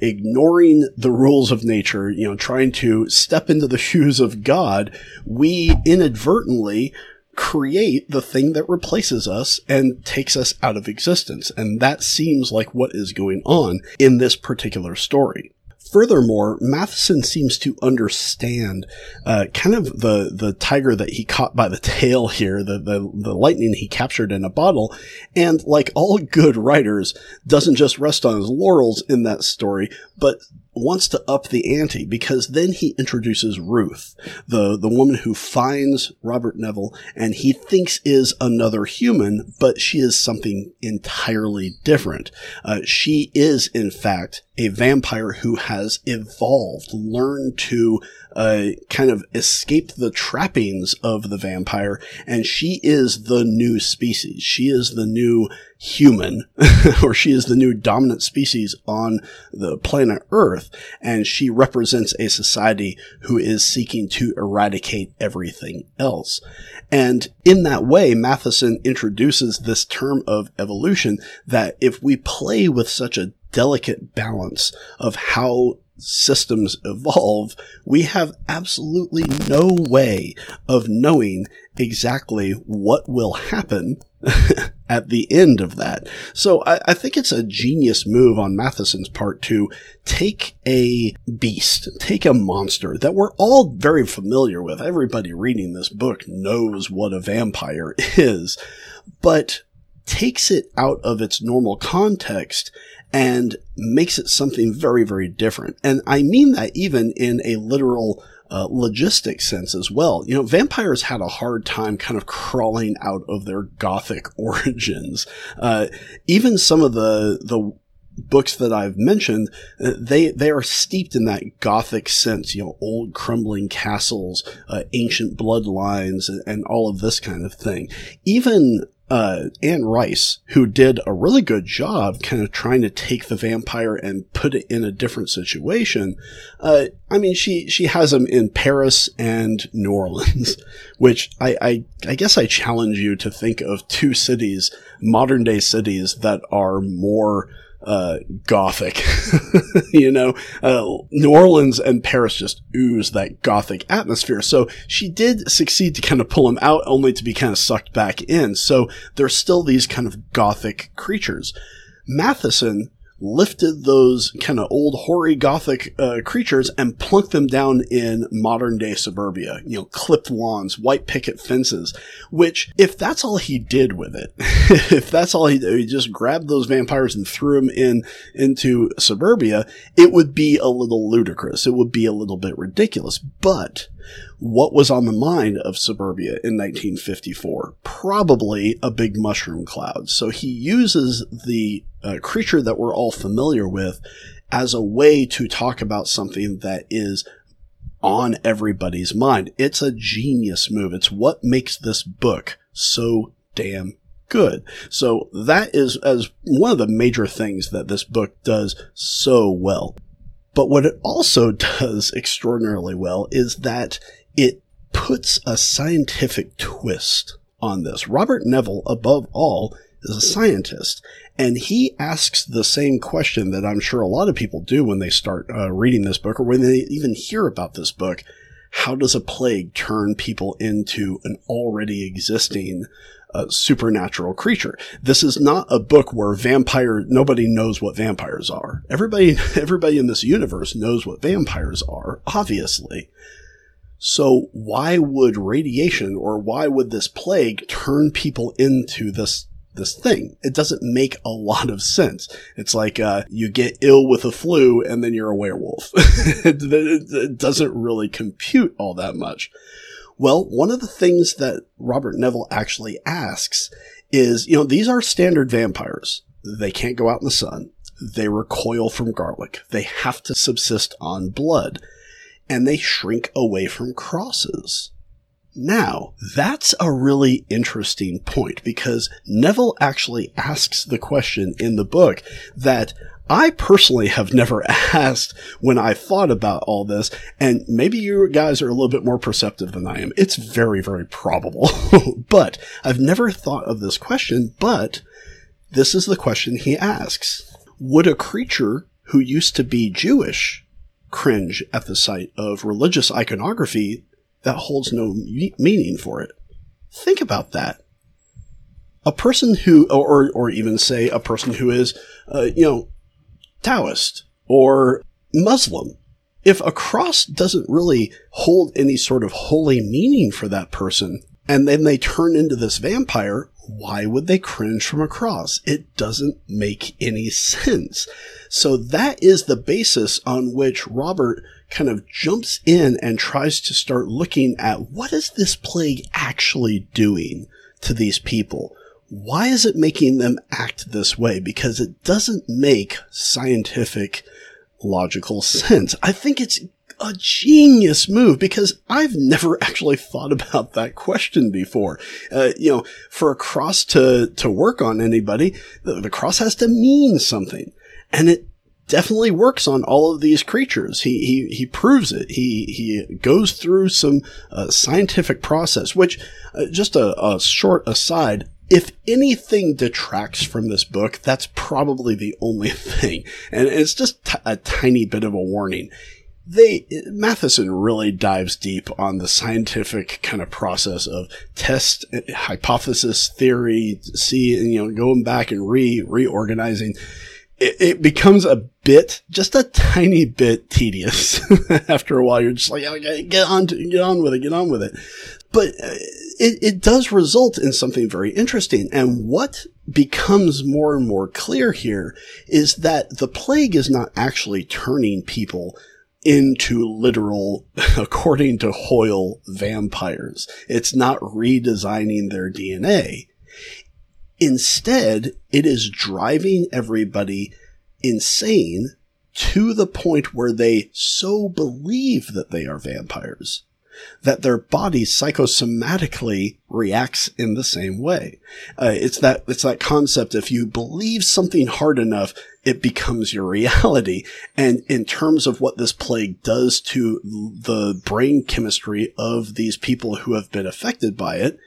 ignoring 0.01 0.89
the 0.97 1.11
rules 1.11 1.51
of 1.51 1.65
nature, 1.65 2.11
you 2.11 2.27
know, 2.27 2.37
trying 2.37 2.73
to 2.73 3.09
step 3.09 3.51
into 3.51 3.67
the 3.67 3.79
shoes 3.93 4.21
of 4.21 4.43
God, 4.43 4.97
we 5.27 5.75
inadvertently 5.85 6.95
create 7.35 8.11
the 8.11 8.23
thing 8.23 8.53
that 8.53 8.68
replaces 8.68 9.27
us 9.27 9.61
and 9.68 10.05
takes 10.05 10.37
us 10.37 10.55
out 10.62 10.77
of 10.77 10.88
existence. 10.88 11.51
And 11.57 11.81
that 11.81 12.03
seems 12.03 12.53
like 12.53 12.75
what 12.75 12.90
is 12.95 13.12
going 13.12 13.42
on 13.45 13.81
in 13.99 14.18
this 14.18 14.37
particular 14.37 14.95
story. 14.95 15.53
Furthermore, 15.92 16.57
Matheson 16.62 17.23
seems 17.23 17.59
to 17.59 17.77
understand 17.83 18.87
uh, 19.27 19.47
kind 19.53 19.75
of 19.75 20.01
the 20.01 20.31
the 20.33 20.55
tiger 20.55 20.97
that 20.97 21.11
he 21.11 21.23
caught 21.23 21.55
by 21.55 21.68
the 21.68 21.79
tail 21.79 22.29
here, 22.29 22.64
the, 22.64 22.79
the 22.79 23.11
the 23.12 23.35
lightning 23.35 23.75
he 23.75 23.88
captured 23.88 24.33
in 24.33 24.42
a 24.42 24.49
bottle, 24.49 24.95
and 25.37 25.62
like 25.64 25.90
all 25.95 26.16
good 26.16 26.57
writers, 26.57 27.14
doesn't 27.47 27.75
just 27.75 27.99
rest 27.99 28.25
on 28.25 28.38
his 28.38 28.49
laurels 28.49 29.03
in 29.07 29.25
that 29.25 29.42
story, 29.42 29.90
but 30.16 30.38
wants 30.75 31.09
to 31.09 31.23
up 31.29 31.49
the 31.49 31.79
ante 31.79 32.05
because 32.05 32.49
then 32.49 32.73
he 32.73 32.95
introduces 32.99 33.61
Ruth, 33.61 34.15
the, 34.47 34.77
the 34.79 34.89
woman 34.89 35.17
who 35.17 35.35
finds 35.35 36.13
Robert 36.23 36.57
Neville 36.57 36.95
and 37.15 37.35
he 37.35 37.53
thinks 37.53 38.01
is 38.05 38.35
another 38.41 38.85
human, 38.85 39.53
but 39.61 39.81
she 39.81 39.99
is 39.99 40.19
something 40.19 40.73
entirely 40.81 41.75
different. 41.85 42.31
Uh, 42.65 42.81
she 42.85 43.31
is, 43.35 43.69
in 43.69 43.91
fact, 43.91 44.43
a 44.59 44.69
vampire 44.69 45.33
who 45.33 45.57
has 45.57 46.01
evolved, 46.05 46.89
learned 46.93 47.59
to 47.59 48.01
uh, 48.37 48.71
kind 48.90 49.11
of 49.11 49.25
escape 49.35 49.92
the 49.92 50.11
trappings 50.11 50.95
of 51.03 51.31
the 51.31 51.37
vampire, 51.37 52.01
and 52.27 52.47
she 52.47 52.81
is 52.83 53.25
the 53.25 53.45
new 53.45 53.81
species. 53.81 54.42
She 54.42 54.68
is 54.68 54.95
the 54.95 55.07
new 55.07 55.49
human, 55.79 56.45
or 57.03 57.12
she 57.12 57.33
is 57.33 57.47
the 57.47 57.57
new 57.57 57.75
dominant 57.75 58.23
species 58.23 58.75
on 58.87 59.21
the 59.53 59.77
planet 59.79 60.23
Earth, 60.31 60.71
and 61.01 61.27
she 61.27 61.51
represents 61.51 62.14
a 62.18 62.29
society 62.29 62.97
who 63.23 63.37
is 63.37 63.64
seeking 63.64 64.09
to 64.09 64.33
eradicate 64.37 65.12
everything 65.18 65.85
else. 65.99 66.40
And 66.90 67.29
in 67.45 67.62
that 67.64 67.85
way, 67.85 68.14
Matheson 68.14 68.79
introduces 68.85 69.59
this 69.59 69.85
term 69.85 70.23
of 70.27 70.51
evolution 70.59 71.18
that 71.47 71.77
if 71.81 72.03
we 72.03 72.16
play 72.16 72.68
with 72.68 72.88
such 72.88 73.18
a 73.18 73.33
delicate 73.53 74.14
balance 74.14 74.73
of 74.99 75.16
how 75.16 75.79
systems 76.03 76.77
evolve, 76.85 77.55
we 77.85 78.03
have 78.03 78.37
absolutely 78.49 79.25
no 79.49 79.69
way 79.71 80.35
of 80.69 80.88
knowing 80.88 81.47
exactly 81.77 82.53
what 82.53 83.09
will 83.09 83.33
happen 83.35 83.97
at 84.88 85.09
the 85.09 85.31
end 85.33 85.61
of 85.61 85.77
that. 85.77 86.09
So 86.35 86.62
I, 86.65 86.81
I, 86.88 86.95
think 86.95 87.17
it's 87.17 87.33
a 87.33 87.43
genius 87.43 88.07
move 88.07 88.38
on 88.38 88.55
Matheson's 88.55 89.09
part 89.09 89.43
to 89.43 89.71
take 90.05 90.57
a 90.67 91.15
beast, 91.38 91.88
take 91.99 92.25
a 92.25 92.35
monster 92.35 92.97
that 92.99 93.15
we're 93.15 93.33
all 93.33 93.75
very 93.75 94.07
familiar 94.07 94.62
with. 94.62 94.81
Everybody 94.81 95.33
reading 95.33 95.73
this 95.73 95.88
book 95.88 96.25
knows 96.29 96.91
what 96.91 97.12
a 97.12 97.21
vampire 97.21 97.95
is, 97.99 98.59
but 99.23 99.62
takes 100.05 100.51
it 100.51 100.67
out 100.77 101.01
of 101.03 101.21
its 101.21 101.41
normal 101.43 101.77
context 101.77 102.71
and 103.12 103.57
makes 103.77 104.18
it 104.18 104.29
something 104.29 104.72
very, 104.72 105.05
very 105.05 105.29
different. 105.29 105.77
And 105.83 106.01
I 106.07 106.22
mean 106.22 106.53
that 106.53 106.72
even 106.75 107.12
in 107.16 107.40
a 107.44 107.57
literal 107.57 108.22
uh, 108.53 108.68
logistic 108.68 109.40
sense 109.40 109.75
as 109.75 109.90
well. 109.90 110.25
You 110.27 110.35
know, 110.35 110.42
vampires 110.42 111.03
had 111.03 111.22
a 111.22 111.27
hard 111.27 111.64
time 111.64 111.96
kind 111.96 112.18
of 112.18 112.27
crawling 112.27 112.96
out 113.01 113.22
of 113.27 113.46
their 113.46 113.62
gothic 113.62 114.27
origins. 114.38 115.27
Uh, 115.59 115.87
even 116.27 116.59
some 116.59 116.83
of 116.83 116.92
the 116.92 117.40
the 117.42 117.72
books 118.14 118.57
that 118.57 118.75
I've 118.75 118.98
mentioned, 118.98 119.48
uh, 119.83 119.92
they 119.98 120.33
they 120.33 120.51
are 120.51 120.62
steeped 120.62 121.14
in 121.14 121.25
that 121.25 121.61
gothic 121.61 122.11
sense. 122.11 122.55
You 122.55 122.64
know, 122.64 122.77
old 122.83 123.14
crumbling 123.14 123.70
castles, 123.70 124.46
uh, 124.68 124.83
ancient 124.92 125.38
bloodlines, 125.38 126.29
and, 126.29 126.42
and 126.46 126.62
all 126.66 126.90
of 126.90 127.01
this 127.01 127.20
kind 127.20 127.46
of 127.46 127.55
thing. 127.55 127.88
Even 128.27 128.85
uh, 129.11 129.51
Anne 129.62 129.85
Rice, 129.85 130.38
who 130.49 130.67
did 130.67 130.99
a 131.07 131.12
really 131.12 131.43
good 131.43 131.67
job 131.67 132.23
kind 132.23 132.43
of 132.43 132.51
trying 132.51 132.81
to 132.83 132.91
take 132.91 133.27
the 133.27 133.37
vampire 133.37 133.95
and 133.95 134.33
put 134.33 134.55
it 134.55 134.67
in 134.71 134.85
a 134.85 134.93
different 134.93 135.29
situation. 135.29 136.17
Uh, 136.61 136.87
I 137.11 137.19
mean, 137.19 137.35
she, 137.35 137.69
she 137.69 137.87
has 137.87 138.12
them 138.12 138.27
in 138.27 138.49
Paris 138.49 139.11
and 139.19 139.69
New 139.75 139.93
Orleans, 139.93 140.57
which 140.99 141.31
I, 141.41 141.57
I, 141.61 141.85
I 142.09 142.15
guess 142.15 142.38
I 142.38 142.47
challenge 142.47 142.99
you 142.99 143.15
to 143.17 143.31
think 143.31 143.61
of 143.61 143.87
two 143.88 144.15
cities, 144.15 144.71
modern 145.01 145.45
day 145.45 145.61
cities 145.61 146.17
that 146.17 146.41
are 146.51 146.81
more, 146.81 147.49
uh, 147.85 148.18
gothic. 148.47 149.05
you 149.92 150.11
know, 150.11 150.35
uh, 150.62 150.87
New 151.11 151.31
Orleans 151.31 151.79
and 151.79 152.03
Paris 152.03 152.35
just 152.35 152.62
ooze 152.75 153.12
that 153.12 153.42
gothic 153.42 153.85
atmosphere. 153.88 154.42
So 154.42 154.68
she 154.87 155.09
did 155.09 155.51
succeed 155.51 155.95
to 155.97 156.03
kind 156.03 156.21
of 156.21 156.29
pull 156.29 156.49
him 156.49 156.59
out 156.62 156.83
only 156.87 157.12
to 157.12 157.25
be 157.25 157.35
kind 157.35 157.53
of 157.53 157.59
sucked 157.59 157.92
back 157.92 158.23
in. 158.23 158.55
So 158.55 158.88
there's 159.16 159.37
still 159.37 159.62
these 159.62 159.87
kind 159.87 160.07
of 160.07 160.33
gothic 160.33 160.90
creatures. 160.97 161.53
Matheson 162.07 162.90
lifted 163.23 163.85
those 163.85 164.33
kind 164.41 164.59
of 164.59 164.67
old 164.71 164.95
hoary 165.07 165.35
gothic 165.37 165.95
uh, 165.99 166.19
creatures 166.25 166.71
and 166.77 166.99
plunked 166.99 167.31
them 167.31 167.47
down 167.47 167.83
in 167.91 168.27
modern 168.31 168.79
day 168.79 168.95
suburbia. 168.95 169.61
You 169.65 169.79
know 169.79 169.85
clipped 169.87 170.31
lawns 170.31 170.79
white 170.79 171.07
picket 171.07 171.41
fences 171.41 171.95
which 172.31 172.71
if 172.77 172.99
that's 172.99 173.25
all 173.25 173.37
he 173.37 173.59
did 173.59 173.95
with 173.95 174.15
it 174.15 174.35
if 174.93 175.11
that's 175.11 175.35
all 175.35 175.47
he 175.47 175.59
did 175.59 175.79
he 175.79 175.87
just 175.87 176.13
grabbed 176.13 176.49
those 176.49 176.67
vampires 176.67 177.15
and 177.15 177.27
threw 177.27 177.61
them 177.61 177.71
in 177.71 178.03
into 178.35 178.91
suburbia 178.99 179.67
it 179.97 180.13
would 180.13 180.35
be 180.35 180.59
a 180.59 180.69
little 180.69 181.11
ludicrous. 181.11 181.67
It 181.67 181.75
would 181.75 181.93
be 181.93 182.07
a 182.07 182.13
little 182.13 182.37
bit 182.37 182.57
ridiculous. 182.57 183.19
But 183.19 183.89
what 184.43 184.73
was 184.73 184.91
on 184.91 185.05
the 185.05 185.13
mind 185.13 185.57
of 185.59 185.79
suburbia 185.79 186.33
in 186.43 186.57
1954? 186.57 187.77
Probably 187.85 188.77
a 188.83 188.91
big 188.91 189.17
mushroom 189.17 189.65
cloud. 189.65 190.09
So 190.09 190.31
he 190.31 190.49
uses 190.49 191.25
the 191.47 191.85
uh, 192.03 192.17
creature 192.21 192.61
that 192.61 192.77
we're 192.77 192.95
all 192.95 193.13
familiar 193.13 193.69
with 193.69 194.01
as 194.51 194.75
a 194.75 194.83
way 194.83 195.27
to 195.27 195.47
talk 195.47 195.81
about 195.81 196.09
something 196.09 196.59
that 196.59 196.87
is 196.91 197.25
on 198.03 198.35
everybody's 198.43 199.15
mind. 199.15 199.53
It's 199.59 199.81
a 199.81 199.93
genius 199.93 200.73
move. 200.73 200.93
It's 200.93 201.13
what 201.13 201.45
makes 201.45 201.77
this 201.77 202.03
book 202.03 202.59
so 202.73 203.33
damn 203.55 203.97
good. 204.29 204.65
So 204.91 205.29
that 205.33 205.73
is 205.73 205.99
as 205.99 206.31
one 206.43 206.73
of 206.73 206.79
the 206.79 206.89
major 206.89 207.29
things 207.29 207.71
that 207.71 207.87
this 207.87 208.03
book 208.03 208.43
does 208.43 208.75
so 208.93 209.53
well. 209.53 209.95
But 210.55 210.69
what 210.69 210.85
it 210.85 210.99
also 211.05 211.53
does 211.79 212.13
extraordinarily 212.13 212.97
well 212.97 213.29
is 213.31 213.57
that 213.59 214.01
it 214.37 214.62
puts 214.92 215.40
a 215.47 215.57
scientific 215.57 216.57
twist 216.57 217.37
on 217.61 217.85
this. 217.85 218.09
Robert 218.09 218.42
Neville, 218.45 218.83
above 218.87 219.27
all, 219.33 219.77
is 220.03 220.16
a 220.16 220.21
scientist, 220.21 221.05
and 221.38 221.57
he 221.57 221.95
asks 221.99 222.45
the 222.45 222.64
same 222.64 222.99
question 222.99 223.51
that 223.51 223.64
I'm 223.64 223.81
sure 223.81 224.01
a 224.01 224.07
lot 224.07 224.29
of 224.29 224.35
people 224.35 224.61
do 224.61 224.85
when 224.85 224.99
they 224.99 225.11
start 225.11 225.47
uh, 225.51 225.71
reading 225.73 226.03
this 226.03 226.18
book 226.18 226.40
or 226.40 226.45
when 226.45 226.61
they 226.61 226.87
even 226.90 227.14
hear 227.14 227.47
about 227.47 227.75
this 227.75 227.92
book. 227.92 228.25
How 228.73 228.95
does 228.95 229.14
a 229.14 229.21
plague 229.21 229.75
turn 229.75 230.14
people 230.14 230.57
into 230.59 231.21
an 231.25 231.37
already 231.47 232.07
existing 232.07 232.87
uh, 233.35 233.49
supernatural 233.49 234.35
creature? 234.35 234.79
This 235.03 235.23
is 235.23 235.38
not 235.38 235.66
a 235.71 235.79
book 235.79 236.12
where 236.12 236.35
vampire, 236.35 237.05
nobody 237.07 237.47
knows 237.47 237.83
what 237.83 237.97
vampires 237.97 238.51
are. 238.51 238.83
Everybody, 238.88 239.37
everybody 239.57 239.99
in 239.99 240.07
this 240.07 240.25
universe 240.25 240.75
knows 240.75 241.07
what 241.07 241.23
vampires 241.23 241.83
are, 241.83 242.21
obviously. 242.27 243.11
So 244.05 244.49
why 244.51 244.99
would 244.99 245.37
radiation 245.37 246.17
or 246.17 246.37
why 246.37 246.67
would 246.67 246.91
this 246.91 247.07
plague 247.07 247.69
turn 247.69 248.11
people 248.11 248.53
into 248.59 249.12
this 249.12 249.47
this 249.75 249.95
thing. 249.95 250.37
It 250.43 250.55
doesn't 250.55 250.83
make 250.83 251.17
a 251.25 251.31
lot 251.31 251.71
of 251.71 251.81
sense. 251.81 252.29
It's 252.57 252.75
like 252.75 252.99
uh, 252.99 253.23
you 253.31 253.49
get 253.49 253.79
ill 253.81 254.07
with 254.07 254.25
a 254.25 254.33
flu 254.33 254.83
and 254.83 255.05
then 255.05 255.15
you're 255.15 255.31
a 255.31 255.37
werewolf. 255.37 255.93
it, 256.45 256.61
it 256.61 257.38
doesn't 257.38 257.73
really 257.73 258.09
compute 258.09 258.75
all 258.77 258.93
that 258.95 259.15
much. 259.15 259.51
Well, 260.19 260.45
one 260.45 260.73
of 260.73 260.81
the 260.81 260.88
things 260.88 261.37
that 261.37 261.65
Robert 261.79 262.17
Neville 262.17 262.49
actually 262.51 262.99
asks 263.07 263.71
is, 264.11 264.49
you 264.49 264.57
know, 264.57 264.65
these 264.65 264.88
are 264.88 265.01
standard 265.01 265.49
vampires. 265.49 266.23
They 266.45 266.73
can't 266.73 266.97
go 266.97 267.09
out 267.09 267.23
in 267.23 267.25
the 267.25 267.31
sun. 267.31 267.71
They 268.03 268.29
recoil 268.29 268.91
from 268.91 269.12
garlic. 269.12 269.61
They 269.71 269.83
have 269.83 270.23
to 270.25 270.35
subsist 270.35 270.95
on 271.01 271.31
blood. 271.31 271.81
And 272.49 272.67
they 272.67 272.77
shrink 272.77 273.31
away 273.35 273.67
from 273.67 273.95
crosses. 273.95 274.91
Now, 275.55 276.15
that's 276.35 276.75
a 276.81 276.91
really 276.91 277.45
interesting 277.51 278.21
point 278.21 278.63
because 278.65 279.11
Neville 279.27 279.77
actually 279.81 280.33
asks 280.37 280.85
the 280.85 280.99
question 280.99 281.55
in 281.59 281.77
the 281.77 281.85
book 281.85 282.23
that 282.57 282.95
I 283.29 283.51
personally 283.51 284.09
have 284.09 284.33
never 284.33 284.63
asked 284.69 285.35
when 285.61 285.79
I 285.79 285.95
thought 285.95 286.31
about 286.31 286.65
all 286.67 286.85
this, 286.85 287.11
and 287.39 287.65
maybe 287.69 287.99
you 287.99 288.29
guys 288.29 288.63
are 288.63 288.69
a 288.69 288.73
little 288.73 288.89
bit 288.89 289.05
more 289.05 289.19
perceptive 289.19 289.73
than 289.73 289.87
I 289.87 290.01
am. 290.01 290.13
It's 290.17 290.37
very, 290.37 290.83
very 290.83 291.07
probable. 291.07 291.71
but 292.29 292.59
I've 292.83 293.01
never 293.01 293.31
thought 293.31 293.65
of 293.65 293.81
this 293.81 293.99
question, 293.99 294.55
but 294.59 295.03
this 295.71 295.95
is 295.95 296.07
the 296.07 296.17
question 296.17 296.57
he 296.57 296.77
asks. 296.77 297.43
Would 297.79 298.07
a 298.07 298.15
creature 298.15 298.87
who 299.07 299.19
used 299.19 299.57
to 299.57 299.65
be 299.65 299.91
Jewish 299.91 300.65
cringe 301.12 301.62
at 301.72 301.87
the 301.87 301.94
sight 301.94 302.33
of 302.37 302.64
religious 302.64 303.12
iconography 303.12 304.05
that 304.42 304.57
holds 304.57 304.92
no 304.92 305.14
meaning 305.59 305.96
for 305.96 306.20
it. 306.20 306.33
Think 306.90 307.20
about 307.20 307.53
that. 307.53 307.81
A 309.07 309.12
person 309.12 309.55
who, 309.55 309.87
or, 309.88 310.31
or 310.33 310.51
even 310.51 310.79
say 310.79 311.09
a 311.09 311.20
person 311.20 311.55
who 311.55 311.70
is, 311.70 311.96
uh, 312.33 312.48
you 312.57 312.64
know, 312.64 312.88
Taoist 313.62 314.25
or 314.46 315.03
Muslim, 315.33 315.96
if 316.44 316.61
a 316.61 316.72
cross 316.72 317.25
doesn't 317.25 317.66
really 317.68 318.12
hold 318.31 318.72
any 318.75 318.96
sort 318.96 319.22
of 319.22 319.33
holy 319.33 319.81
meaning 319.81 320.33
for 320.33 320.48
that 320.48 320.72
person, 320.72 321.22
and 321.46 321.68
then 321.68 321.85
they 321.85 321.98
turn 321.98 322.37
into 322.37 322.57
this 322.57 322.79
vampire, 322.79 323.48
why 323.66 324.07
would 324.07 324.27
they 324.27 324.38
cringe 324.38 324.87
from 324.87 325.01
a 325.01 325.09
cross? 325.09 325.61
It 325.64 325.96
doesn't 325.96 326.38
make 326.48 326.96
any 327.01 327.31
sense. 327.31 328.09
So 328.48 328.77
that 328.77 329.22
is 329.22 329.44
the 329.44 329.57
basis 329.57 330.20
on 330.27 330.53
which 330.53 330.87
Robert 330.87 331.42
kind 331.70 331.88
of 331.88 332.07
jumps 332.09 332.61
in 332.66 332.98
and 333.03 333.18
tries 333.18 333.61
to 333.61 333.75
start 333.75 334.09
looking 334.09 334.55
at 334.59 334.90
what 334.90 335.12
is 335.12 335.31
this 335.31 335.57
plague 335.57 336.07
actually 336.12 336.81
doing 336.92 337.46
to 337.81 337.94
these 337.94 338.18
people? 338.18 338.77
Why 339.09 339.48
is 339.48 339.66
it 339.66 339.77
making 339.77 340.18
them 340.18 340.38
act 340.51 340.92
this 340.92 341.18
way? 341.18 341.38
Because 341.38 341.81
it 341.81 342.03
doesn't 342.05 342.48
make 342.48 342.98
scientific 343.11 344.22
logical 344.83 345.42
sense. 345.42 345.94
I 346.03 346.12
think 346.12 346.40
it's 346.40 346.61
a 347.03 347.12
genius 347.15 348.09
move 348.09 348.38
because 348.38 348.79
I've 348.88 349.15
never 349.15 349.62
actually 349.62 349.97
thought 349.97 350.33
about 350.33 350.73
that 350.75 350.95
question 350.95 351.51
before. 351.51 351.99
Uh, 352.31 352.51
you 352.57 352.71
know, 352.71 352.85
for 353.11 353.31
a 353.31 353.37
cross 353.37 353.85
to, 353.87 354.29
to 354.37 354.51
work 354.51 354.81
on 354.81 355.01
anybody, 355.01 355.55
the, 355.83 356.01
the 356.01 356.11
cross 356.11 356.38
has 356.38 356.55
to 356.57 356.69
mean 356.69 357.19
something. 357.19 357.73
And 358.12 358.29
it 358.29 358.47
definitely 358.87 359.31
works 359.31 359.67
on 359.67 359.85
all 359.85 360.15
of 360.15 360.21
these 360.21 360.43
creatures. 360.43 361.03
He, 361.03 361.25
he, 361.25 361.55
he 361.55 361.67
proves 361.67 362.12
it. 362.12 362.31
He, 362.31 362.67
he 362.67 363.17
goes 363.17 363.53
through 363.53 363.88
some 363.88 364.21
uh, 364.51 364.71
scientific 364.71 365.43
process, 365.43 365.97
which, 365.97 366.21
uh, 366.55 366.67
just 366.71 366.95
a, 366.95 367.19
a 367.23 367.41
short 367.41 367.83
aside, 367.87 368.49
if 368.69 368.91
anything 369.07 369.75
detracts 369.75 370.43
from 370.43 370.69
this 370.69 370.85
book, 370.85 371.21
that's 371.23 371.49
probably 371.55 372.15
the 372.15 372.37
only 372.41 372.71
thing. 372.71 373.25
And 373.51 373.67
it's 373.67 373.95
just 373.95 374.25
t- 374.25 374.38
a 374.45 374.57
tiny 374.57 375.05
bit 375.05 375.25
of 375.25 375.35
a 375.35 375.38
warning 375.38 375.91
they 376.47 376.87
Matheson 377.07 377.71
really 377.71 378.11
dives 378.11 378.57
deep 378.57 378.89
on 378.99 379.19
the 379.19 379.29
scientific 379.29 380.21
kind 380.23 380.43
of 380.43 380.51
process 380.51 381.07
of 381.07 381.29
test 381.55 382.05
hypothesis 382.35 383.29
theory 383.29 384.01
see 384.03 384.57
you 384.57 384.85
know 384.85 384.91
going 384.91 385.23
back 385.23 385.51
and 385.51 385.69
re 385.69 386.03
reorganizing. 386.07 386.95
It, 387.59 387.77
it 387.81 388.03
becomes 388.03 388.45
a 388.45 388.57
bit 388.57 389.23
just 389.31 389.55
a 389.55 389.63
tiny 389.63 390.25
bit 390.25 390.69
tedious 390.69 391.41
after 391.89 392.19
a 392.19 392.25
while. 392.25 392.41
You're 392.41 392.53
just 392.53 392.71
like 392.71 392.85
okay, 392.85 393.23
get 393.23 393.47
on 393.47 393.69
to, 393.69 393.89
get 393.89 394.01
on 394.01 394.23
with 394.23 394.35
it 394.35 394.41
get 394.41 394.53
on 394.53 394.69
with 394.69 394.83
it. 394.83 394.97
But 395.53 395.69
uh, 395.69 395.95
it, 396.41 396.59
it 396.63 396.81
does 396.81 397.13
result 397.13 397.59
in 397.59 397.73
something 397.73 398.09
very 398.09 398.31
interesting. 398.31 398.89
And 398.91 399.29
what 399.29 399.67
becomes 399.89 400.65
more 400.65 400.97
and 400.97 401.07
more 401.07 401.29
clear 401.29 401.73
here 401.73 402.17
is 402.49 402.77
that 402.77 403.19
the 403.19 403.29
plague 403.29 403.77
is 403.77 403.91
not 403.91 404.11
actually 404.17 404.65
turning 404.65 405.23
people 405.23 405.77
into 406.23 406.85
literal, 406.85 407.67
according 407.97 408.59
to 408.59 408.73
Hoyle, 408.73 409.41
vampires. 409.47 410.49
It's 410.69 410.95
not 410.95 411.19
redesigning 411.21 412.31
their 412.31 412.51
DNA. 412.51 413.29
Instead, 414.39 415.33
it 415.51 415.67
is 415.67 415.91
driving 415.91 416.67
everybody 416.73 417.53
insane 418.03 418.97
to 419.35 419.73
the 419.73 419.87
point 419.87 420.35
where 420.35 420.53
they 420.53 420.91
so 420.93 421.49
believe 421.49 422.33
that 422.35 422.51
they 422.51 422.67
are 422.67 422.79
vampires 422.79 423.65
that 424.23 424.43
their 424.43 424.59
body 424.59 425.05
psychosomatically 425.05 426.59
reacts 426.69 427.29
in 427.39 427.55
the 427.55 427.65
same 427.65 428.01
way. 428.01 428.39
Uh, 428.79 428.93
it's 428.95 429.19
that 429.19 429.45
it's 429.47 429.63
that 429.63 429.81
concept. 429.81 430.35
If 430.35 430.51
you 430.51 430.67
believe 430.67 431.25
something 431.25 431.67
hard 431.67 431.99
enough, 431.99 432.35
it 432.64 432.83
becomes 432.83 433.35
your 433.35 433.46
reality. 433.46 434.25
And 434.57 434.83
in 434.88 435.05
terms 435.05 435.46
of 435.46 435.61
what 435.61 435.79
this 435.79 435.92
plague 435.92 436.42
does 436.42 436.81
to 436.83 437.20
the 437.25 438.01
brain 438.05 438.44
chemistry 438.44 439.12
of 439.18 439.55
these 439.55 439.77
people 439.77 440.16
who 440.16 440.35
have 440.35 440.51
been 440.53 440.66
affected 440.66 441.16
by 441.16 441.37
it, 441.37 441.59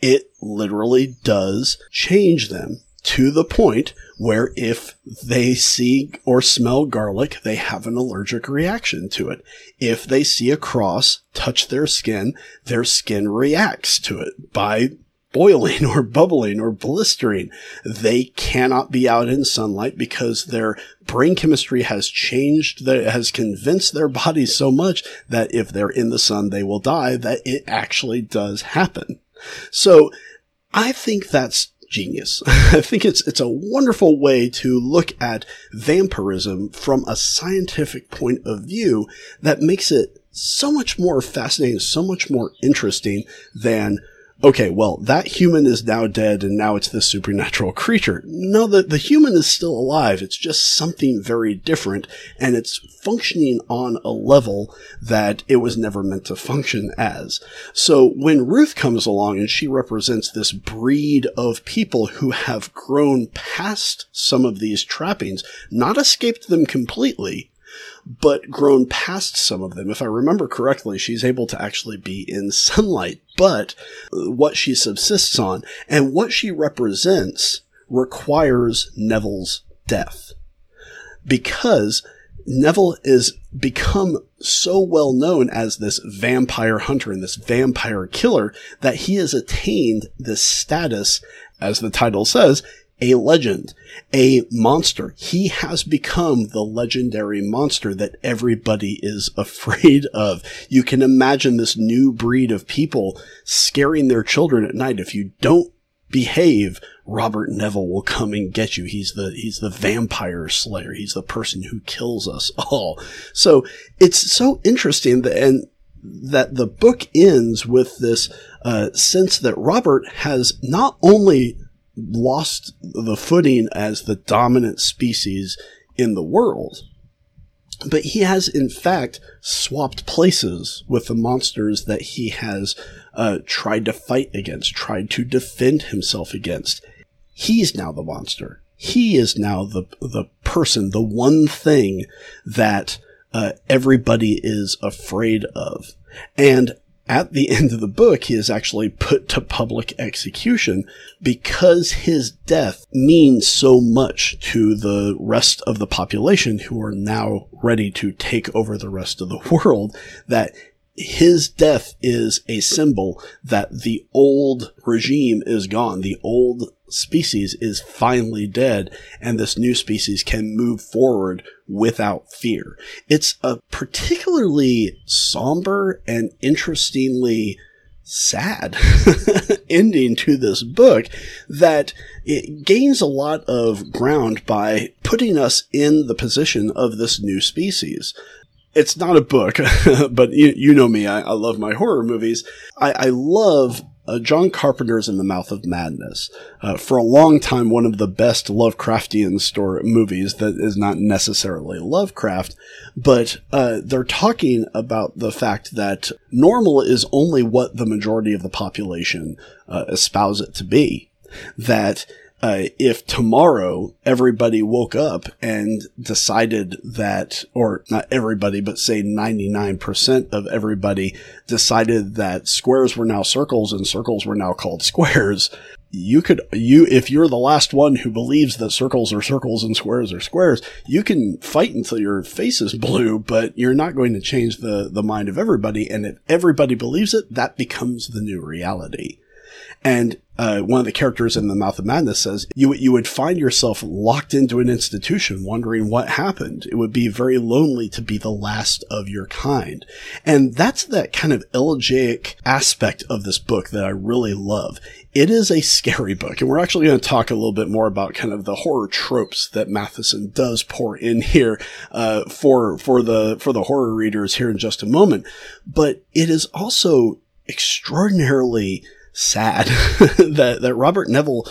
it 0.00 0.30
literally 0.40 1.16
does 1.22 1.78
change 1.90 2.48
them 2.48 2.80
to 3.02 3.30
the 3.30 3.44
point 3.44 3.94
where 4.18 4.52
if 4.56 4.96
they 5.24 5.54
see 5.54 6.12
or 6.24 6.42
smell 6.42 6.84
garlic, 6.84 7.38
they 7.42 7.56
have 7.56 7.86
an 7.86 7.96
allergic 7.96 8.48
reaction 8.48 9.08
to 9.08 9.30
it. 9.30 9.42
If 9.78 10.04
they 10.04 10.22
see 10.22 10.50
a 10.50 10.56
cross 10.56 11.20
touch 11.32 11.68
their 11.68 11.86
skin, 11.86 12.34
their 12.64 12.84
skin 12.84 13.28
reacts 13.28 13.98
to 14.00 14.20
it 14.20 14.52
by 14.52 14.90
boiling 15.32 15.84
or 15.86 16.02
bubbling 16.02 16.60
or 16.60 16.70
blistering. 16.70 17.50
They 17.84 18.24
cannot 18.24 18.90
be 18.90 19.08
out 19.08 19.28
in 19.28 19.44
sunlight 19.44 19.96
because 19.96 20.46
their 20.46 20.76
brain 21.04 21.34
chemistry 21.34 21.82
has 21.82 22.08
changed, 22.08 22.84
that 22.84 23.04
has 23.04 23.30
convinced 23.30 23.94
their 23.94 24.08
bodies 24.08 24.54
so 24.54 24.70
much 24.70 25.02
that 25.28 25.54
if 25.54 25.70
they're 25.70 25.88
in 25.88 26.10
the 26.10 26.18
sun, 26.18 26.50
they 26.50 26.62
will 26.62 26.80
die, 26.80 27.16
that 27.16 27.40
it 27.44 27.64
actually 27.66 28.22
does 28.22 28.62
happen. 28.62 29.20
So 29.70 30.10
I 30.72 30.92
think 30.92 31.28
that's 31.28 31.72
genius. 31.90 32.42
I 32.46 32.80
think 32.80 33.04
it's 33.04 33.26
it's 33.26 33.40
a 33.40 33.48
wonderful 33.48 34.18
way 34.18 34.48
to 34.50 34.78
look 34.78 35.20
at 35.20 35.44
vampirism 35.72 36.70
from 36.70 37.04
a 37.06 37.16
scientific 37.16 38.10
point 38.10 38.40
of 38.46 38.62
view 38.62 39.08
that 39.42 39.60
makes 39.60 39.90
it 39.90 40.22
so 40.30 40.70
much 40.70 40.98
more 40.98 41.20
fascinating, 41.20 41.80
so 41.80 42.02
much 42.02 42.30
more 42.30 42.52
interesting 42.62 43.24
than 43.54 43.98
okay, 44.42 44.70
well, 44.70 44.96
that 44.98 45.26
human 45.26 45.66
is 45.66 45.84
now 45.84 46.06
dead 46.06 46.42
and 46.42 46.56
now 46.56 46.76
it's 46.76 46.88
this 46.88 47.06
supernatural 47.06 47.72
creature. 47.72 48.22
No, 48.24 48.66
the, 48.66 48.82
the 48.82 48.96
human 48.96 49.34
is 49.34 49.46
still 49.46 49.72
alive. 49.72 50.22
It's 50.22 50.36
just 50.36 50.74
something 50.74 51.22
very 51.22 51.54
different 51.54 52.06
and 52.38 52.56
it's 52.56 52.78
functioning 53.02 53.60
on 53.68 53.98
a 54.04 54.10
level 54.10 54.74
that 55.02 55.42
it 55.48 55.56
was 55.56 55.76
never 55.76 56.02
meant 56.02 56.24
to 56.26 56.36
function 56.36 56.90
as. 56.96 57.40
So 57.72 58.10
when 58.16 58.46
Ruth 58.46 58.74
comes 58.74 59.06
along 59.06 59.38
and 59.38 59.50
she 59.50 59.66
represents 59.66 60.30
this 60.30 60.52
breed 60.52 61.26
of 61.36 61.64
people 61.64 62.06
who 62.06 62.30
have 62.30 62.72
grown 62.72 63.26
past 63.28 64.06
some 64.12 64.44
of 64.44 64.58
these 64.58 64.84
trappings, 64.84 65.44
not 65.70 65.98
escaped 65.98 66.48
them 66.48 66.66
completely, 66.66 67.50
but 68.06 68.50
grown 68.50 68.86
past 68.86 69.36
some 69.36 69.62
of 69.62 69.74
them. 69.74 69.90
If 69.90 70.02
I 70.02 70.06
remember 70.06 70.48
correctly, 70.48 70.98
she's 70.98 71.24
able 71.24 71.46
to 71.48 71.62
actually 71.62 71.96
be 71.96 72.24
in 72.28 72.50
sunlight, 72.50 73.20
but 73.36 73.74
uh, 74.12 74.30
what 74.30 74.56
she 74.56 74.74
subsists 74.74 75.38
on 75.38 75.62
and 75.88 76.12
what 76.12 76.32
she 76.32 76.50
represents 76.50 77.62
requires 77.88 78.90
Neville's 78.96 79.62
death. 79.86 80.32
Because 81.26 82.06
Neville 82.46 82.96
is 83.04 83.36
become 83.56 84.18
so 84.38 84.80
well 84.80 85.12
known 85.12 85.50
as 85.50 85.76
this 85.76 86.00
vampire 86.04 86.78
hunter 86.78 87.12
and 87.12 87.22
this 87.22 87.36
vampire 87.36 88.06
killer 88.06 88.54
that 88.80 88.94
he 88.96 89.16
has 89.16 89.34
attained 89.34 90.06
this 90.18 90.42
status, 90.42 91.20
as 91.60 91.80
the 91.80 91.90
title 91.90 92.24
says, 92.24 92.62
a 93.00 93.14
legend, 93.14 93.74
a 94.12 94.42
monster. 94.50 95.14
He 95.16 95.48
has 95.48 95.82
become 95.82 96.48
the 96.48 96.62
legendary 96.62 97.40
monster 97.42 97.94
that 97.94 98.16
everybody 98.22 98.98
is 99.02 99.30
afraid 99.36 100.06
of. 100.06 100.42
You 100.68 100.82
can 100.82 101.02
imagine 101.02 101.56
this 101.56 101.76
new 101.76 102.12
breed 102.12 102.50
of 102.50 102.66
people 102.66 103.20
scaring 103.44 104.08
their 104.08 104.22
children 104.22 104.64
at 104.64 104.74
night. 104.74 105.00
If 105.00 105.14
you 105.14 105.32
don't 105.40 105.72
behave, 106.10 106.80
Robert 107.06 107.50
Neville 107.50 107.88
will 107.88 108.02
come 108.02 108.32
and 108.32 108.52
get 108.52 108.76
you. 108.76 108.84
He's 108.84 109.12
the, 109.12 109.32
he's 109.34 109.60
the 109.60 109.70
vampire 109.70 110.48
slayer. 110.48 110.92
He's 110.92 111.14
the 111.14 111.22
person 111.22 111.64
who 111.64 111.80
kills 111.80 112.28
us 112.28 112.50
all. 112.58 113.00
So 113.32 113.64
it's 113.98 114.32
so 114.32 114.60
interesting 114.64 115.22
that, 115.22 115.36
and 115.36 115.66
that 116.02 116.54
the 116.54 116.66
book 116.66 117.08
ends 117.14 117.66
with 117.66 117.98
this 117.98 118.32
uh, 118.64 118.90
sense 118.92 119.38
that 119.38 119.56
Robert 119.56 120.06
has 120.08 120.58
not 120.62 120.96
only 121.02 121.58
lost 122.08 122.74
the 122.82 123.16
footing 123.16 123.68
as 123.72 124.02
the 124.02 124.16
dominant 124.16 124.80
species 124.80 125.58
in 125.96 126.14
the 126.14 126.22
world. 126.22 126.78
But 127.88 128.02
he 128.02 128.20
has, 128.20 128.46
in 128.46 128.68
fact, 128.68 129.20
swapped 129.40 130.04
places 130.04 130.84
with 130.86 131.06
the 131.06 131.14
monsters 131.14 131.86
that 131.86 132.02
he 132.02 132.28
has 132.28 132.74
uh, 133.14 133.38
tried 133.46 133.86
to 133.86 133.92
fight 133.92 134.30
against, 134.34 134.74
tried 134.74 135.08
to 135.10 135.24
defend 135.24 135.84
himself 135.84 136.34
against. 136.34 136.84
He's 137.32 137.74
now 137.74 137.90
the 137.90 138.02
monster. 138.02 138.62
He 138.76 139.16
is 139.16 139.38
now 139.38 139.64
the 139.64 139.84
the 140.00 140.24
person, 140.44 140.90
the 140.90 141.02
one 141.02 141.46
thing 141.46 142.04
that 142.44 142.98
uh, 143.32 143.52
everybody 143.68 144.40
is 144.42 144.76
afraid 144.82 145.44
of. 145.54 145.94
And 146.36 146.74
at 147.10 147.32
the 147.32 147.50
end 147.50 147.72
of 147.72 147.80
the 147.80 147.88
book, 147.88 148.24
he 148.24 148.34
is 148.34 148.48
actually 148.48 148.88
put 148.88 149.28
to 149.30 149.40
public 149.40 149.92
execution 149.98 150.84
because 151.20 151.90
his 151.90 152.30
death 152.30 152.86
means 152.92 153.48
so 153.48 153.80
much 153.80 154.38
to 154.52 154.76
the 154.76 155.16
rest 155.18 155.60
of 155.62 155.80
the 155.80 155.88
population 155.88 156.60
who 156.60 156.80
are 156.80 156.92
now 156.92 157.48
ready 157.64 157.90
to 157.90 158.12
take 158.12 158.54
over 158.54 158.78
the 158.78 158.88
rest 158.88 159.20
of 159.20 159.28
the 159.28 159.40
world 159.50 159.96
that 160.28 160.52
his 160.94 161.48
death 161.48 161.94
is 162.00 162.42
a 162.46 162.60
symbol 162.60 163.20
that 163.42 163.80
the 163.80 164.06
old 164.14 164.72
regime 164.86 165.42
is 165.46 165.66
gone. 165.66 166.02
The 166.02 166.16
old 166.22 166.72
species 166.92 167.54
is 167.60 167.80
finally 167.80 168.46
dead 168.46 168.96
and 169.20 169.38
this 169.38 169.58
new 169.58 169.74
species 169.74 170.22
can 170.22 170.56
move 170.56 170.80
forward 170.80 171.42
without 171.68 172.32
fear. 172.32 172.76
It's 173.08 173.36
a 173.42 173.58
particularly 173.70 174.98
somber 175.06 176.02
and 176.06 176.30
interestingly 176.40 177.58
sad 178.02 178.76
ending 179.70 180.16
to 180.16 180.36
this 180.36 180.64
book 180.64 181.06
that 181.48 181.94
it 182.24 182.64
gains 182.64 183.00
a 183.00 183.06
lot 183.06 183.44
of 183.44 183.92
ground 183.92 184.44
by 184.46 184.92
putting 185.04 185.38
us 185.38 185.64
in 185.72 186.08
the 186.08 186.14
position 186.14 186.72
of 186.74 186.98
this 186.98 187.20
new 187.20 187.40
species 187.40 188.14
it's 188.74 188.96
not 188.96 189.16
a 189.16 189.20
book, 189.20 189.56
but 190.10 190.30
you, 190.30 190.52
you 190.56 190.74
know 190.74 190.88
me. 190.88 191.06
I, 191.06 191.22
I, 191.22 191.32
love 191.32 191.58
my 191.58 191.74
horror 191.74 192.04
movies. 192.04 192.44
I, 192.78 192.92
I 192.92 193.06
love 193.06 193.82
uh, 194.10 194.18
John 194.18 194.50
Carpenter's 194.50 195.08
In 195.08 195.18
the 195.18 195.24
Mouth 195.24 195.52
of 195.52 195.64
Madness. 195.64 196.30
Uh, 196.60 196.76
for 196.76 196.96
a 196.96 197.02
long 197.02 197.38
time, 197.38 197.70
one 197.70 197.86
of 197.86 197.98
the 197.98 198.08
best 198.08 198.48
Lovecraftian 198.48 199.40
story 199.40 199.84
movies 199.84 200.34
that 200.34 200.56
is 200.58 200.76
not 200.76 200.98
necessarily 200.98 201.78
Lovecraft, 201.78 202.56
but 202.96 203.38
uh, 203.52 203.80
they're 203.84 204.02
talking 204.02 204.66
about 204.74 205.16
the 205.16 205.30
fact 205.30 205.76
that 205.76 206.10
normal 206.32 206.80
is 206.80 207.06
only 207.12 207.44
what 207.44 207.76
the 207.76 207.86
majority 207.86 208.32
of 208.32 208.42
the 208.42 208.48
population 208.48 209.36
uh, 209.68 209.84
espouse 209.88 210.40
it 210.40 210.54
to 210.54 210.64
be. 210.64 211.08
That 211.56 212.06
uh, 212.42 212.64
if 212.78 213.06
tomorrow 213.06 213.94
everybody 214.04 214.62
woke 214.62 214.94
up 214.94 215.24
and 215.42 215.82
decided 216.00 216.76
that, 216.82 217.44
or 217.52 217.84
not 217.90 218.06
everybody, 218.10 218.60
but 218.60 218.78
say 218.78 219.02
99% 219.02 220.32
of 220.32 220.46
everybody 220.46 221.14
decided 221.46 222.14
that 222.14 222.48
squares 222.48 222.96
were 222.96 223.04
now 223.04 223.22
circles 223.22 223.72
and 223.72 223.86
circles 223.86 224.24
were 224.24 224.34
now 224.34 224.54
called 224.54 224.82
squares, 224.82 225.50
you 225.90 226.22
could, 226.22 226.40
you, 226.52 226.86
if 226.88 227.10
you're 227.10 227.28
the 227.28 227.36
last 227.36 227.74
one 227.74 227.96
who 227.96 228.10
believes 228.10 228.56
that 228.56 228.70
circles 228.70 229.12
are 229.12 229.20
circles 229.20 229.62
and 229.62 229.76
squares 229.76 230.12
are 230.12 230.20
squares, 230.20 230.62
you 230.86 231.02
can 231.02 231.36
fight 231.38 231.74
until 231.74 231.98
your 231.98 232.22
face 232.22 232.60
is 232.60 232.74
blue, 232.74 233.18
but 233.18 233.58
you're 233.58 233.74
not 233.74 233.96
going 233.96 234.14
to 234.14 234.20
change 234.20 234.58
the, 234.58 234.88
the 234.90 235.02
mind 235.02 235.28
of 235.28 235.36
everybody. 235.36 235.90
And 235.90 236.06
if 236.06 236.18
everybody 236.28 236.74
believes 236.74 237.12
it, 237.12 237.34
that 237.34 237.56
becomes 237.56 238.08
the 238.08 238.22
new 238.22 238.40
reality. 238.40 239.18
And 239.82 240.20
uh, 240.40 240.60
one 240.60 240.80
of 240.80 240.86
the 240.86 240.92
characters 240.92 241.36
in 241.36 241.48
the 241.48 241.54
Mouth 241.54 241.78
of 241.78 241.84
Madness 241.84 242.20
says 242.20 242.46
you 242.54 242.72
you 242.72 242.92
would 242.92 243.06
find 243.06 243.38
yourself 243.38 243.82
locked 243.82 244.32
into 244.32 244.58
an 244.58 244.70
institution, 244.70 245.44
wondering 245.44 245.90
what 245.90 246.08
happened. 246.08 246.66
It 246.70 246.76
would 246.76 246.94
be 246.94 247.08
very 247.08 247.36
lonely 247.36 247.90
to 247.90 248.00
be 248.00 248.16
the 248.16 248.30
last 248.30 248.82
of 248.90 249.06
your 249.06 249.26
kind, 249.26 249.84
and 250.24 250.54
that's 250.54 250.84
that 250.84 251.12
kind 251.12 251.34
of 251.34 251.44
elegiac 251.52 252.36
aspect 252.46 253.04
of 253.10 253.24
this 253.24 253.38
book 253.38 253.68
that 253.68 253.84
I 253.84 253.90
really 253.90 254.32
love. 254.32 254.78
It 255.12 255.28
is 255.28 255.50
a 255.50 255.60
scary 255.60 256.14
book, 256.14 256.40
and 256.40 256.48
we're 256.48 256.58
actually 256.58 256.86
going 256.86 257.00
to 257.00 257.06
talk 257.06 257.30
a 257.30 257.34
little 257.34 257.52
bit 257.52 257.68
more 257.68 257.86
about 257.86 258.14
kind 258.14 258.32
of 258.32 258.46
the 258.46 258.54
horror 258.54 258.88
tropes 258.88 259.46
that 259.50 259.68
Matheson 259.68 260.30
does 260.30 260.62
pour 260.62 260.96
in 260.96 261.20
here 261.20 261.60
uh, 261.90 262.24
for 262.30 262.78
for 262.78 263.02
the 263.02 263.36
for 263.40 263.52
the 263.52 263.64
horror 263.64 263.94
readers 263.94 264.36
here 264.36 264.50
in 264.50 264.56
just 264.56 264.82
a 264.82 264.86
moment. 264.86 265.26
But 265.66 266.02
it 266.14 266.30
is 266.30 266.46
also 266.46 267.18
extraordinarily 267.46 268.84
sad 269.20 269.66
that, 270.16 270.58
that 270.62 270.74
Robert 270.74 271.08
Neville 271.08 271.46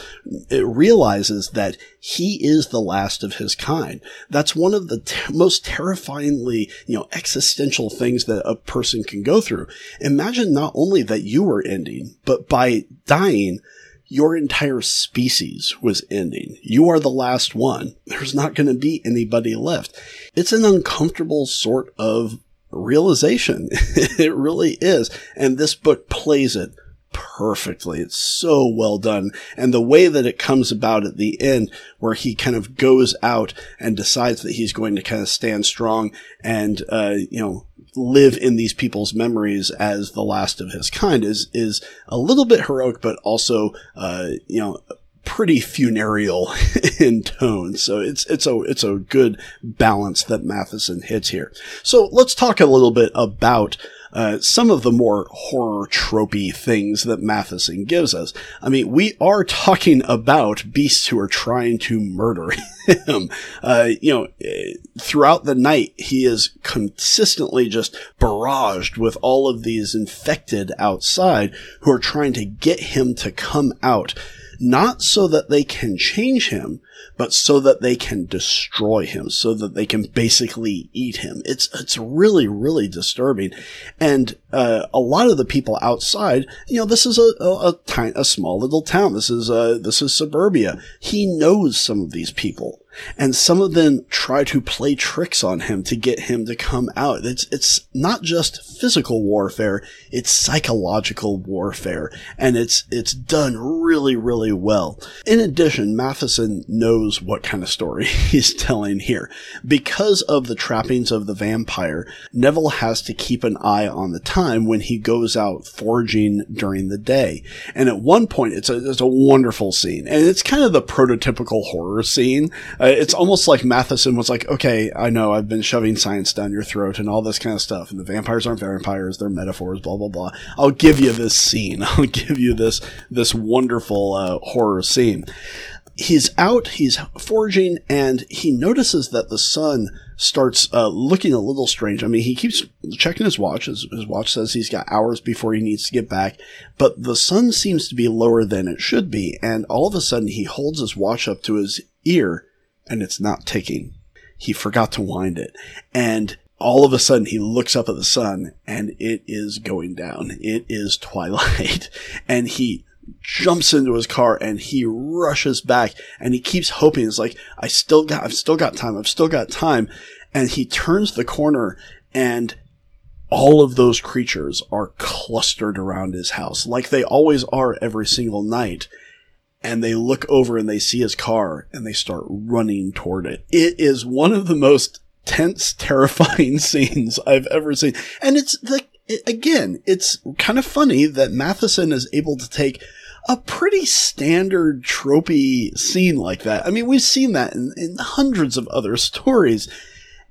uh, 0.51 0.65
realizes 0.65 1.49
that 1.51 1.77
he 1.99 2.39
is 2.43 2.67
the 2.67 2.81
last 2.81 3.23
of 3.23 3.35
his 3.35 3.53
kind. 3.53 4.01
That's 4.29 4.55
one 4.55 4.73
of 4.73 4.87
the 4.87 4.99
ter- 4.99 5.31
most 5.31 5.65
terrifyingly, 5.65 6.71
you 6.87 6.97
know, 6.97 7.07
existential 7.11 7.89
things 7.89 8.25
that 8.25 8.47
a 8.47 8.55
person 8.55 9.03
can 9.03 9.21
go 9.21 9.39
through. 9.39 9.67
Imagine 10.01 10.51
not 10.51 10.71
only 10.73 11.03
that 11.03 11.21
you 11.21 11.43
were 11.43 11.63
ending, 11.63 12.15
but 12.25 12.49
by 12.49 12.85
dying, 13.05 13.59
your 14.07 14.35
entire 14.35 14.81
species 14.81 15.75
was 15.79 16.03
ending. 16.09 16.57
You 16.63 16.89
are 16.89 16.99
the 16.99 17.11
last 17.11 17.53
one. 17.53 17.95
There's 18.07 18.33
not 18.33 18.55
going 18.55 18.67
to 18.67 18.73
be 18.73 19.03
anybody 19.05 19.53
left. 19.53 19.95
It's 20.33 20.51
an 20.51 20.65
uncomfortable 20.65 21.45
sort 21.45 21.93
of 21.99 22.39
realization. 22.71 23.69
it 23.71 24.33
really 24.33 24.79
is. 24.81 25.11
And 25.35 25.59
this 25.59 25.75
book 25.75 26.09
plays 26.09 26.55
it 26.55 26.71
perfectly. 27.11 27.99
It's 27.99 28.17
so 28.17 28.67
well 28.67 28.97
done. 28.97 29.31
And 29.57 29.73
the 29.73 29.81
way 29.81 30.07
that 30.07 30.25
it 30.25 30.39
comes 30.39 30.71
about 30.71 31.05
at 31.05 31.17
the 31.17 31.41
end, 31.41 31.71
where 31.99 32.13
he 32.13 32.35
kind 32.35 32.55
of 32.55 32.75
goes 32.75 33.15
out 33.21 33.53
and 33.79 33.95
decides 33.97 34.41
that 34.41 34.53
he's 34.53 34.73
going 34.73 34.95
to 34.95 35.01
kind 35.01 35.21
of 35.21 35.29
stand 35.29 35.65
strong 35.65 36.11
and, 36.43 36.81
uh, 36.89 37.15
you 37.29 37.39
know, 37.39 37.65
live 37.95 38.37
in 38.37 38.55
these 38.55 38.73
people's 38.73 39.13
memories 39.13 39.71
as 39.71 40.11
the 40.11 40.23
last 40.23 40.61
of 40.61 40.71
his 40.71 40.89
kind 40.89 41.23
is, 41.25 41.49
is 41.53 41.83
a 42.07 42.17
little 42.17 42.45
bit 42.45 42.65
heroic, 42.65 43.01
but 43.01 43.19
also, 43.23 43.73
uh, 43.95 44.29
you 44.47 44.59
know, 44.59 44.79
pretty 45.25 45.59
funereal 45.59 46.51
in 46.99 47.21
tone. 47.21 47.75
So 47.75 47.99
it's 47.99 48.25
it's 48.25 48.47
a 48.47 48.61
it's 48.61 48.83
a 48.83 48.95
good 48.95 49.39
balance 49.61 50.23
that 50.23 50.43
Matheson 50.43 51.03
hits 51.03 51.29
here. 51.29 51.51
So 51.83 52.09
let's 52.11 52.33
talk 52.33 52.59
a 52.59 52.65
little 52.65 52.91
bit 52.91 53.11
about 53.13 53.77
uh, 54.13 54.39
some 54.39 54.71
of 54.71 54.81
the 54.81 54.91
more 54.91 55.27
horror 55.31 55.87
tropey 55.87 56.53
things 56.53 57.03
that 57.03 57.21
Matheson 57.21 57.85
gives 57.85 58.13
us. 58.13 58.33
I 58.61 58.69
mean, 58.69 58.91
we 58.91 59.13
are 59.21 59.43
talking 59.43 60.01
about 60.05 60.71
beasts 60.71 61.07
who 61.07 61.19
are 61.19 61.27
trying 61.27 61.77
to 61.79 61.99
murder 61.99 62.49
him. 62.87 63.29
Uh, 63.61 63.89
you 64.01 64.13
know, 64.13 64.27
throughout 64.99 65.43
the 65.43 65.55
night, 65.55 65.93
he 65.97 66.25
is 66.25 66.57
consistently 66.63 67.69
just 67.69 67.95
barraged 68.19 68.97
with 68.97 69.17
all 69.21 69.49
of 69.49 69.63
these 69.63 69.93
infected 69.93 70.71
outside 70.79 71.53
who 71.81 71.91
are 71.91 71.99
trying 71.99 72.33
to 72.33 72.45
get 72.45 72.79
him 72.79 73.13
to 73.15 73.31
come 73.31 73.73
out 73.83 74.15
not 74.59 75.01
so 75.01 75.27
that 75.27 75.49
they 75.49 75.63
can 75.63 75.97
change 75.97 76.49
him, 76.49 76.81
but 77.17 77.33
so 77.33 77.59
that 77.59 77.81
they 77.81 77.95
can 77.95 78.25
destroy 78.25 79.05
him, 79.05 79.29
so 79.29 79.53
that 79.53 79.73
they 79.73 79.85
can 79.85 80.03
basically 80.03 80.89
eat 80.93 81.17
him. 81.17 81.41
It's 81.45 81.69
it's 81.79 81.97
really 81.97 82.47
really 82.47 82.87
disturbing, 82.87 83.51
and 83.99 84.35
uh, 84.51 84.87
a 84.93 84.99
lot 84.99 85.29
of 85.29 85.37
the 85.37 85.45
people 85.45 85.77
outside, 85.81 86.45
you 86.67 86.77
know, 86.77 86.85
this 86.85 87.05
is 87.05 87.17
a 87.17 87.43
a, 87.43 87.69
a, 87.69 87.79
tiny, 87.85 88.13
a 88.15 88.25
small 88.25 88.59
little 88.59 88.81
town. 88.81 89.13
This 89.13 89.29
is 89.29 89.49
uh, 89.49 89.77
this 89.81 90.01
is 90.01 90.15
suburbia. 90.15 90.79
He 90.99 91.25
knows 91.25 91.79
some 91.79 92.01
of 92.01 92.11
these 92.11 92.31
people 92.31 92.79
and 93.17 93.35
some 93.35 93.61
of 93.61 93.73
them 93.73 94.05
try 94.09 94.43
to 94.43 94.61
play 94.61 94.95
tricks 94.95 95.43
on 95.43 95.61
him 95.61 95.83
to 95.83 95.95
get 95.95 96.21
him 96.21 96.45
to 96.45 96.55
come 96.55 96.89
out. 96.95 97.25
It's 97.25 97.45
it's 97.51 97.87
not 97.93 98.21
just 98.21 98.79
physical 98.79 99.23
warfare; 99.23 99.83
it's 100.11 100.31
psychological 100.31 101.37
warfare, 101.37 102.11
and 102.37 102.57
it's 102.57 102.85
it's 102.91 103.13
done 103.13 103.57
really 103.57 104.15
really 104.15 104.51
well. 104.51 104.99
In 105.25 105.39
addition, 105.39 105.95
Matheson 105.95 106.65
knows 106.67 107.21
what 107.21 107.43
kind 107.43 107.63
of 107.63 107.69
story 107.69 108.05
he's 108.05 108.53
telling 108.53 108.99
here. 108.99 109.29
Because 109.65 110.21
of 110.23 110.47
the 110.47 110.55
trappings 110.55 111.11
of 111.11 111.25
the 111.25 111.33
vampire, 111.33 112.07
Neville 112.33 112.69
has 112.69 113.01
to 113.03 113.13
keep 113.13 113.43
an 113.43 113.57
eye 113.57 113.87
on 113.87 114.11
the 114.11 114.19
time 114.19 114.65
when 114.65 114.81
he 114.81 114.97
goes 114.97 115.35
out 115.35 115.65
foraging 115.67 116.43
during 116.51 116.89
the 116.89 116.97
day. 116.97 117.43
And 117.75 117.89
at 117.89 117.99
one 117.99 118.27
point, 118.27 118.53
it's 118.53 118.69
a 118.69 118.89
it's 118.89 119.01
a 119.01 119.07
wonderful 119.07 119.71
scene, 119.71 120.07
and 120.07 120.25
it's 120.25 120.43
kind 120.43 120.63
of 120.63 120.73
the 120.73 120.81
prototypical 120.81 121.63
horror 121.65 122.03
scene. 122.03 122.51
Uh, 122.79 122.88
it's 122.91 123.13
almost 123.13 123.47
like 123.47 123.63
Matheson 123.65 124.15
was 124.15 124.29
like, 124.29 124.47
okay, 124.47 124.91
I 124.95 125.09
know 125.09 125.33
I've 125.33 125.49
been 125.49 125.61
shoving 125.61 125.95
science 125.95 126.33
down 126.33 126.51
your 126.51 126.63
throat 126.63 126.99
and 126.99 127.09
all 127.09 127.21
this 127.21 127.39
kind 127.39 127.53
of 127.53 127.61
stuff, 127.61 127.91
and 127.91 127.99
the 127.99 128.03
vampires 128.03 128.47
aren't 128.47 128.59
vampires, 128.59 129.17
they're 129.17 129.29
metaphors, 129.29 129.79
blah 129.79 129.97
blah 129.97 130.07
blah. 130.07 130.31
I'll 130.57 130.71
give 130.71 130.99
you 130.99 131.11
this 131.11 131.35
scene. 131.35 131.83
I'll 131.87 132.05
give 132.05 132.39
you 132.39 132.53
this 132.53 132.81
this 133.09 133.33
wonderful 133.33 134.13
uh, 134.13 134.39
horror 134.39 134.81
scene. 134.81 135.25
He's 135.95 136.29
out, 136.37 136.69
he's 136.69 136.97
foraging, 137.17 137.79
and 137.89 138.23
he 138.29 138.51
notices 138.51 139.09
that 139.09 139.29
the 139.29 139.37
sun 139.37 139.89
starts 140.15 140.71
uh, 140.73 140.87
looking 140.87 141.33
a 141.33 141.39
little 141.39 141.67
strange. 141.67 142.05
I 142.05 142.07
mean, 142.07 142.21
he 142.21 142.35
keeps 142.35 142.63
checking 142.97 143.25
his 143.25 143.37
watch. 143.37 143.65
His, 143.65 143.85
his, 143.91 144.07
watch 144.07 144.31
says 144.31 144.53
he's 144.53 144.69
got 144.69 144.89
hours 144.89 145.19
before 145.19 145.53
he 145.53 145.61
needs 145.61 145.85
to 145.87 145.91
get 145.91 146.07
back, 146.07 146.37
but 146.77 147.03
the 147.03 147.17
sun 147.17 147.51
seems 147.51 147.89
to 147.89 147.95
be 147.95 148.07
lower 148.07 148.45
than 148.45 148.69
it 148.69 148.79
should 148.79 149.11
be. 149.11 149.37
And 149.41 149.65
all 149.65 149.87
of 149.87 149.95
a 149.95 149.99
sudden, 149.99 150.29
he 150.29 150.45
holds 150.45 150.79
his 150.79 150.95
watch 150.95 151.27
up 151.27 151.41
to 151.43 151.55
his 151.55 151.81
ear 152.05 152.45
and 152.89 153.01
it's 153.01 153.19
not 153.19 153.45
ticking. 153.45 153.93
He 154.37 154.53
forgot 154.53 154.91
to 154.93 155.01
wind 155.01 155.37
it. 155.37 155.55
And 155.93 156.37
all 156.57 156.85
of 156.85 156.93
a 156.93 156.99
sudden 156.99 157.25
he 157.25 157.39
looks 157.39 157.75
up 157.75 157.87
at 157.87 157.95
the 157.95 158.03
sun 158.03 158.53
and 158.67 158.95
it 158.99 159.23
is 159.27 159.59
going 159.59 159.95
down. 159.95 160.31
It 160.41 160.65
is 160.67 160.97
twilight. 160.97 161.89
and 162.27 162.47
he 162.47 162.85
jumps 163.21 163.73
into 163.73 163.93
his 163.93 164.07
car 164.07 164.37
and 164.41 164.59
he 164.59 164.85
rushes 164.85 165.61
back 165.61 165.93
and 166.19 166.33
he 166.33 166.39
keeps 166.39 166.69
hoping 166.69 167.07
it's 167.07 167.19
like, 167.19 167.37
I 167.57 167.67
still 167.67 168.03
got, 168.05 168.23
I've 168.23 168.33
still 168.33 168.57
got 168.57 168.75
time. 168.75 168.97
I've 168.97 169.07
still 169.07 169.29
got 169.29 169.49
time. 169.49 169.89
And 170.33 170.49
he 170.49 170.65
turns 170.65 171.13
the 171.13 171.25
corner 171.25 171.77
and 172.13 172.55
all 173.29 173.61
of 173.63 173.75
those 173.75 174.01
creatures 174.01 174.63
are 174.71 174.93
clustered 174.97 175.77
around 175.77 176.13
his 176.13 176.31
house 176.31 176.65
like 176.65 176.89
they 176.89 177.03
always 177.03 177.43
are 177.45 177.77
every 177.81 178.07
single 178.07 178.41
night 178.41 178.87
and 179.61 179.83
they 179.83 179.95
look 179.95 180.25
over 180.29 180.57
and 180.57 180.69
they 180.69 180.79
see 180.79 180.99
his 180.99 181.15
car 181.15 181.67
and 181.71 181.85
they 181.85 181.93
start 181.93 182.23
running 182.27 182.91
toward 182.91 183.25
it. 183.25 183.45
It 183.51 183.79
is 183.79 184.05
one 184.05 184.33
of 184.33 184.47
the 184.47 184.55
most 184.55 185.01
tense, 185.25 185.73
terrifying 185.77 186.59
scenes 186.59 187.19
I've 187.25 187.47
ever 187.47 187.75
seen. 187.75 187.93
And 188.21 188.37
it's 188.37 188.57
it, 189.07 189.21
again, 189.27 189.81
it's 189.85 190.19
kind 190.37 190.59
of 190.59 190.65
funny 190.65 191.05
that 191.05 191.31
Matheson 191.31 191.91
is 191.91 192.09
able 192.13 192.37
to 192.37 192.49
take 192.49 192.83
a 193.27 193.35
pretty 193.37 193.85
standard 193.85 194.83
tropey 194.83 195.77
scene 195.77 196.15
like 196.15 196.43
that. 196.43 196.65
I 196.65 196.69
mean, 196.69 196.87
we've 196.87 197.01
seen 197.01 197.33
that 197.33 197.53
in, 197.53 197.73
in 197.75 197.97
hundreds 197.99 198.55
of 198.55 198.67
other 198.69 198.95
stories 198.97 199.67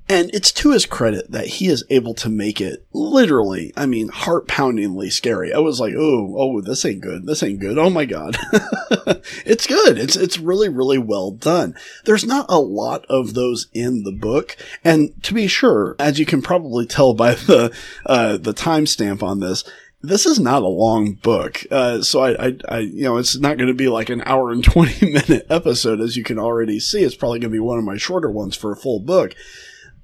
and 0.08 0.30
it's 0.32 0.52
to 0.52 0.72
his 0.72 0.86
credit 0.86 1.30
that 1.30 1.46
he 1.46 1.66
is 1.66 1.84
able 1.90 2.14
to 2.14 2.28
make 2.28 2.60
it 2.60 2.86
literally, 2.92 3.72
I 3.76 3.86
mean, 3.86 4.08
heart 4.08 4.48
poundingly 4.48 5.10
scary. 5.10 5.52
I 5.52 5.58
was 5.58 5.80
like, 5.80 5.94
oh, 5.96 6.34
oh, 6.38 6.60
this 6.62 6.84
ain't 6.84 7.02
good. 7.02 7.26
This 7.26 7.42
ain't 7.42 7.60
good. 7.60 7.76
Oh 7.76 7.90
my 7.90 8.06
God. 8.06 8.36
it's 9.44 9.66
good. 9.66 9.98
It's, 9.98 10.16
it's 10.16 10.38
really, 10.38 10.70
really 10.70 10.98
well 10.98 11.30
done. 11.30 11.74
There's 12.06 12.24
not 12.24 12.46
a 12.48 12.58
lot 12.58 13.04
of 13.10 13.34
those 13.34 13.68
in 13.74 14.04
the 14.04 14.12
book. 14.12 14.56
And 14.82 15.22
to 15.24 15.34
be 15.34 15.46
sure, 15.46 15.94
as 15.98 16.18
you 16.18 16.24
can 16.24 16.40
probably 16.40 16.86
tell 16.86 17.12
by 17.12 17.34
the, 17.34 17.74
uh, 18.06 18.38
the 18.38 18.54
timestamp 18.54 19.22
on 19.22 19.40
this, 19.40 19.62
this 20.00 20.26
is 20.26 20.38
not 20.38 20.62
a 20.62 20.68
long 20.68 21.14
book, 21.14 21.64
uh, 21.72 22.02
so 22.02 22.20
I, 22.20 22.46
I, 22.46 22.56
I, 22.68 22.78
you 22.78 23.02
know, 23.02 23.16
it's 23.16 23.36
not 23.36 23.56
going 23.56 23.66
to 23.66 23.74
be 23.74 23.88
like 23.88 24.10
an 24.10 24.22
hour 24.26 24.52
and 24.52 24.62
twenty 24.72 25.10
minute 25.10 25.46
episode, 25.50 26.00
as 26.00 26.16
you 26.16 26.22
can 26.22 26.38
already 26.38 26.78
see. 26.78 27.02
It's 27.02 27.16
probably 27.16 27.40
going 27.40 27.50
to 27.50 27.56
be 27.56 27.58
one 27.58 27.78
of 27.78 27.84
my 27.84 27.96
shorter 27.96 28.30
ones 28.30 28.56
for 28.56 28.70
a 28.70 28.76
full 28.76 29.00
book. 29.00 29.34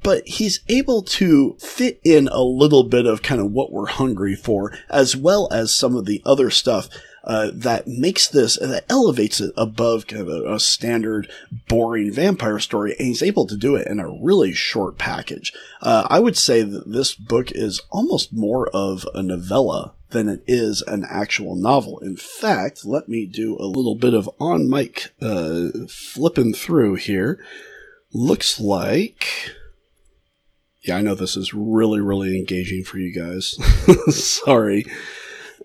But 0.05 0.29
he's 0.29 0.61
able 0.69 1.03
to 1.03 1.57
fit 1.59 2.01
in 2.05 2.29
a 2.29 2.43
little 2.43 2.85
bit 2.85 3.07
of 3.07 3.23
kind 3.23 3.41
of 3.41 3.51
what 3.51 3.73
we're 3.73 3.87
hungry 3.87 4.37
for, 4.37 4.73
as 4.89 5.17
well 5.17 5.49
as 5.51 5.75
some 5.75 5.97
of 5.97 6.05
the 6.05 6.23
other 6.25 6.51
stuff 6.51 6.89
uh, 7.25 7.51
that 7.55 7.89
makes 7.89 8.29
this 8.29 8.59
that 8.59 8.85
elevates 8.91 9.41
it 9.41 9.53
above 9.57 10.07
kind 10.07 10.23
of 10.23 10.29
a, 10.29 10.55
a, 10.55 10.61
standard 10.61 11.31
boring 11.69 12.13
vampire 12.13 12.59
story, 12.59 12.95
and 12.99 13.09
he's 13.09 13.23
able 13.23 13.47
to 13.47 13.57
do 13.57 13.77
it 13.77 13.87
in 13.89 13.99
a 13.99 14.11
really 14.23 14.53
short 14.53 14.99
package. 14.99 15.53
Uh, 15.81 16.07
I 16.11 16.21
would 16.21 16.37
say 16.37 16.63
that 16.63 16.93
this 16.93 17.15
book 17.15 17.51
is 17.51 17.81
almost 17.91 18.33
more 18.33 18.69
of 18.75 19.09
a 19.15 19.23
novella 19.23 19.95
than 20.11 20.29
it 20.29 20.45
is 20.47 20.83
an 20.83 21.05
actual 21.09 21.57
novel. 21.57 21.99
In 22.01 22.17
fact, 22.17 22.85
let 22.85 23.09
me 23.09 23.25
do 23.25 23.57
a 23.59 23.65
little 23.65 23.95
bit 23.95 24.13
of 24.13 24.29
on 24.39 24.69
mic 24.69 25.13
uh, 25.23 25.69
flipping 25.89 26.53
through 26.53 26.97
here. 26.97 27.43
Looks 28.13 28.61
like. 28.61 29.51
Yeah, 30.85 30.97
I 30.97 31.01
know 31.01 31.15
this 31.15 31.37
is 31.37 31.55
really, 31.55 32.01
really 32.01 32.39
engaging 32.39 32.85
for 32.85 32.99
you 32.99 33.13
guys. 33.15 33.57
Sorry. 34.15 34.85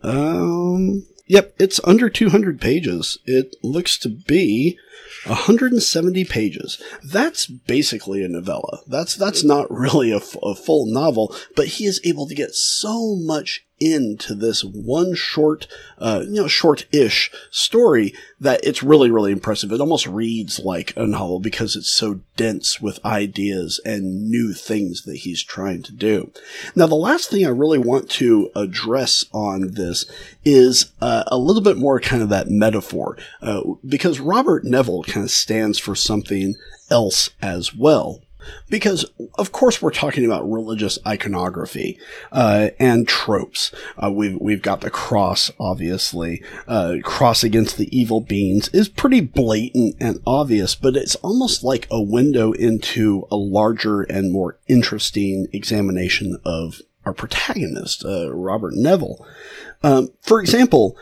Um, 0.02 1.06
Yep, 1.30 1.54
it's 1.60 1.80
under 1.84 2.10
200 2.10 2.60
pages. 2.60 3.20
It 3.24 3.56
looks 3.62 4.00
to 4.00 4.10
be 4.10 4.80
170 5.28 6.26
pages. 6.26 6.82
That's 7.04 7.46
basically 7.46 8.24
a 8.24 8.28
novella. 8.28 8.80
That's 8.88 9.16
that's 9.16 9.44
not 9.44 9.70
really 9.70 10.12
a, 10.12 10.18
f- 10.18 10.36
a 10.42 10.56
full 10.56 10.88
novel, 10.88 11.36
but 11.56 11.68
he 11.68 11.86
is 11.86 12.02
able 12.04 12.28
to 12.28 12.34
get 12.34 12.56
so 12.56 13.16
much 13.16 13.64
into 13.80 14.36
this 14.36 14.64
one 14.64 15.16
short, 15.16 15.68
uh, 15.98 16.24
you 16.26 16.42
know, 16.42 16.48
short-ish 16.48 17.32
story 17.50 18.14
that 18.40 18.60
it's 18.64 18.84
really, 18.84 19.12
really 19.12 19.32
impressive. 19.32 19.72
It 19.72 19.82
almost 19.82 20.08
reads 20.08 20.60
like 20.60 20.94
a 20.96 21.06
novel 21.06 21.40
because 21.40 21.76
it's 21.76 21.92
so 21.92 22.22
dense 22.36 22.80
with 22.82 23.04
ideas 23.06 23.80
and 23.86 24.30
new 24.30 24.54
things 24.54 25.04
that 25.04 25.18
he's 25.18 25.44
trying 25.44 25.84
to 25.84 25.94
do. 25.94 26.32
Now, 26.76 26.88
the 26.88 26.96
last 26.96 27.30
thing 27.30 27.46
I 27.46 27.50
really 27.50 27.80
want 27.80 28.10
to 28.12 28.52
address 28.56 29.26
on 29.32 29.72
this 29.72 30.06
is 30.44 30.92
uh, 31.02 31.24
a 31.28 31.38
little 31.38 31.62
bit 31.62 31.78
more 31.78 32.00
kind 32.00 32.22
of 32.22 32.30
that 32.30 32.50
metaphor, 32.50 33.18
uh, 33.42 33.62
because 33.88 34.20
Robert 34.20 34.64
Neville 34.64 35.04
kind 35.04 35.24
of 35.24 35.32
stands 35.32 35.80
for 35.80 35.96
something 35.96 36.56
else 36.90 37.30
as 37.42 37.76
well 37.76 38.22
because 38.70 39.06
of 39.38 39.52
course 39.52 39.82
we're 39.82 39.92
talking 39.92 40.26
about 40.26 40.50
religious 40.50 41.00
iconography 41.06 42.00
uh, 42.32 42.70
and 42.80 43.08
tropes. 43.08 43.72
Uh, 43.98 44.12
we've 44.12 44.38
we've 44.40 44.62
got 44.62 44.82
the 44.82 44.90
cross, 44.90 45.52
obviously. 45.60 46.44
Uh, 46.68 46.96
cross 47.04 47.44
against 47.44 47.78
the 47.78 47.98
evil 47.98 48.22
beings 48.22 48.68
is 48.70 48.90
pretty 48.90 49.22
blatant 49.22 49.96
and 50.00 50.22
obvious, 50.26 50.76
but 50.76 50.96
it's 50.96 51.16
almost 51.16 51.64
like 51.64 51.88
a 51.92 52.02
window 52.02 52.52
into 52.52 53.28
a 53.32 53.36
larger 53.36 54.02
and 54.02 54.32
more 54.32 54.58
interesting 54.68 55.48
examination 55.54 56.38
of 56.46 56.82
our 57.06 57.14
protagonist, 57.14 58.06
uh, 58.06 58.32
Robert 58.34 58.74
Neville. 58.76 59.26
Um, 59.82 60.10
for 60.22 60.42
example, 60.42 60.98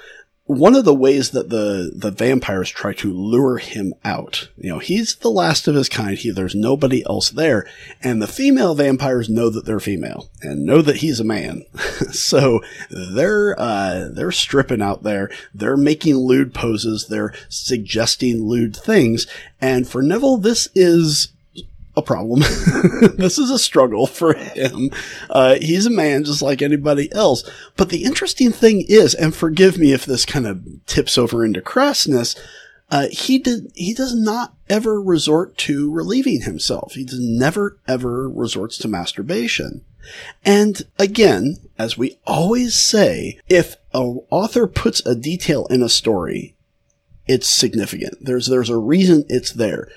one 0.48 0.76
of 0.76 0.86
the 0.86 0.94
ways 0.94 1.32
that 1.32 1.50
the 1.50 1.92
the 1.94 2.10
vampires 2.10 2.70
try 2.70 2.94
to 2.94 3.14
lure 3.14 3.58
him 3.58 3.94
out, 4.06 4.50
you 4.58 4.70
know, 4.70 4.80
he's 4.80 5.16
the 5.18 5.30
last 5.30 5.68
of 5.68 5.76
his 5.76 5.90
kind. 5.90 6.18
He 6.18 6.32
there's 6.32 6.56
nobody 6.56 7.06
else 7.06 7.30
there, 7.30 7.70
and 8.02 8.22
the 8.22 8.28
female 8.28 8.74
vampires 8.74 9.30
know 9.30 9.50
that 9.50 9.66
they're 9.66 9.82
female 9.82 10.30
and 10.42 10.66
know 10.66 10.82
that 10.82 10.98
he's 10.98 11.20
a 11.20 11.26
man. 11.26 11.66
so 12.12 12.62
they're 12.90 13.60
uh, 13.60 14.08
they're 14.12 14.32
stripping 14.32 14.82
out 14.82 15.04
there. 15.04 15.30
They're 15.54 15.78
making 15.78 16.16
lewd 16.16 16.54
poses. 16.54 17.08
They're 17.08 17.34
suggesting 17.50 18.48
lewd 18.48 18.76
things. 18.76 19.28
And 19.60 19.88
for 19.88 20.02
Neville, 20.02 20.38
this 20.38 20.70
is 20.74 21.34
a 21.98 22.02
problem. 22.02 22.40
this 23.18 23.38
is 23.38 23.50
a 23.50 23.60
struggle 23.60 24.08
for 24.08 24.34
him. 24.34 24.92
Uh, 25.30 25.56
he's 25.56 25.88
a 25.88 25.92
man 25.92 26.24
just 26.24 26.42
like 26.42 26.62
anybody 26.62 27.12
else. 27.14 27.44
But 27.76 27.90
the 27.90 28.04
interesting 28.04 28.52
thing 28.52 28.86
is, 28.88 29.16
and 29.16 29.36
forgive 29.36 29.78
me 29.78 29.92
if 29.92 30.06
this 30.06 30.26
kind 30.26 30.46
of 30.46 30.64
tips 30.86 31.18
over 31.18 31.44
into 31.44 31.60
crassness, 31.60 32.40
uh, 32.90 33.08
he 33.12 33.40
did, 33.40 33.72
he 33.76 33.94
does 33.94 34.16
not 34.16 34.54
ever 34.70 35.02
resort 35.02 35.58
to 35.58 35.92
relieving 35.92 36.42
himself. 36.42 36.94
He 36.94 37.04
does 37.04 37.20
never 37.20 37.80
ever 37.88 38.30
resorts 38.30 38.78
to 38.78 38.88
masturbation. 38.88 39.84
And 40.46 40.84
again, 40.98 41.58
as 41.78 41.98
we 41.98 42.18
always 42.26 42.80
say, 42.80 43.40
if 43.50 43.76
an 43.94 44.22
author 44.30 44.68
puts 44.68 45.06
a 45.06 45.16
detail 45.16 45.66
in 45.68 45.84
a 45.84 45.90
story, 45.90 46.56
it's 47.28 47.48
significant. 47.48 48.16
There's, 48.22 48.48
there's 48.48 48.70
a 48.70 48.78
reason 48.78 49.26
it's 49.28 49.52
there 49.52 49.90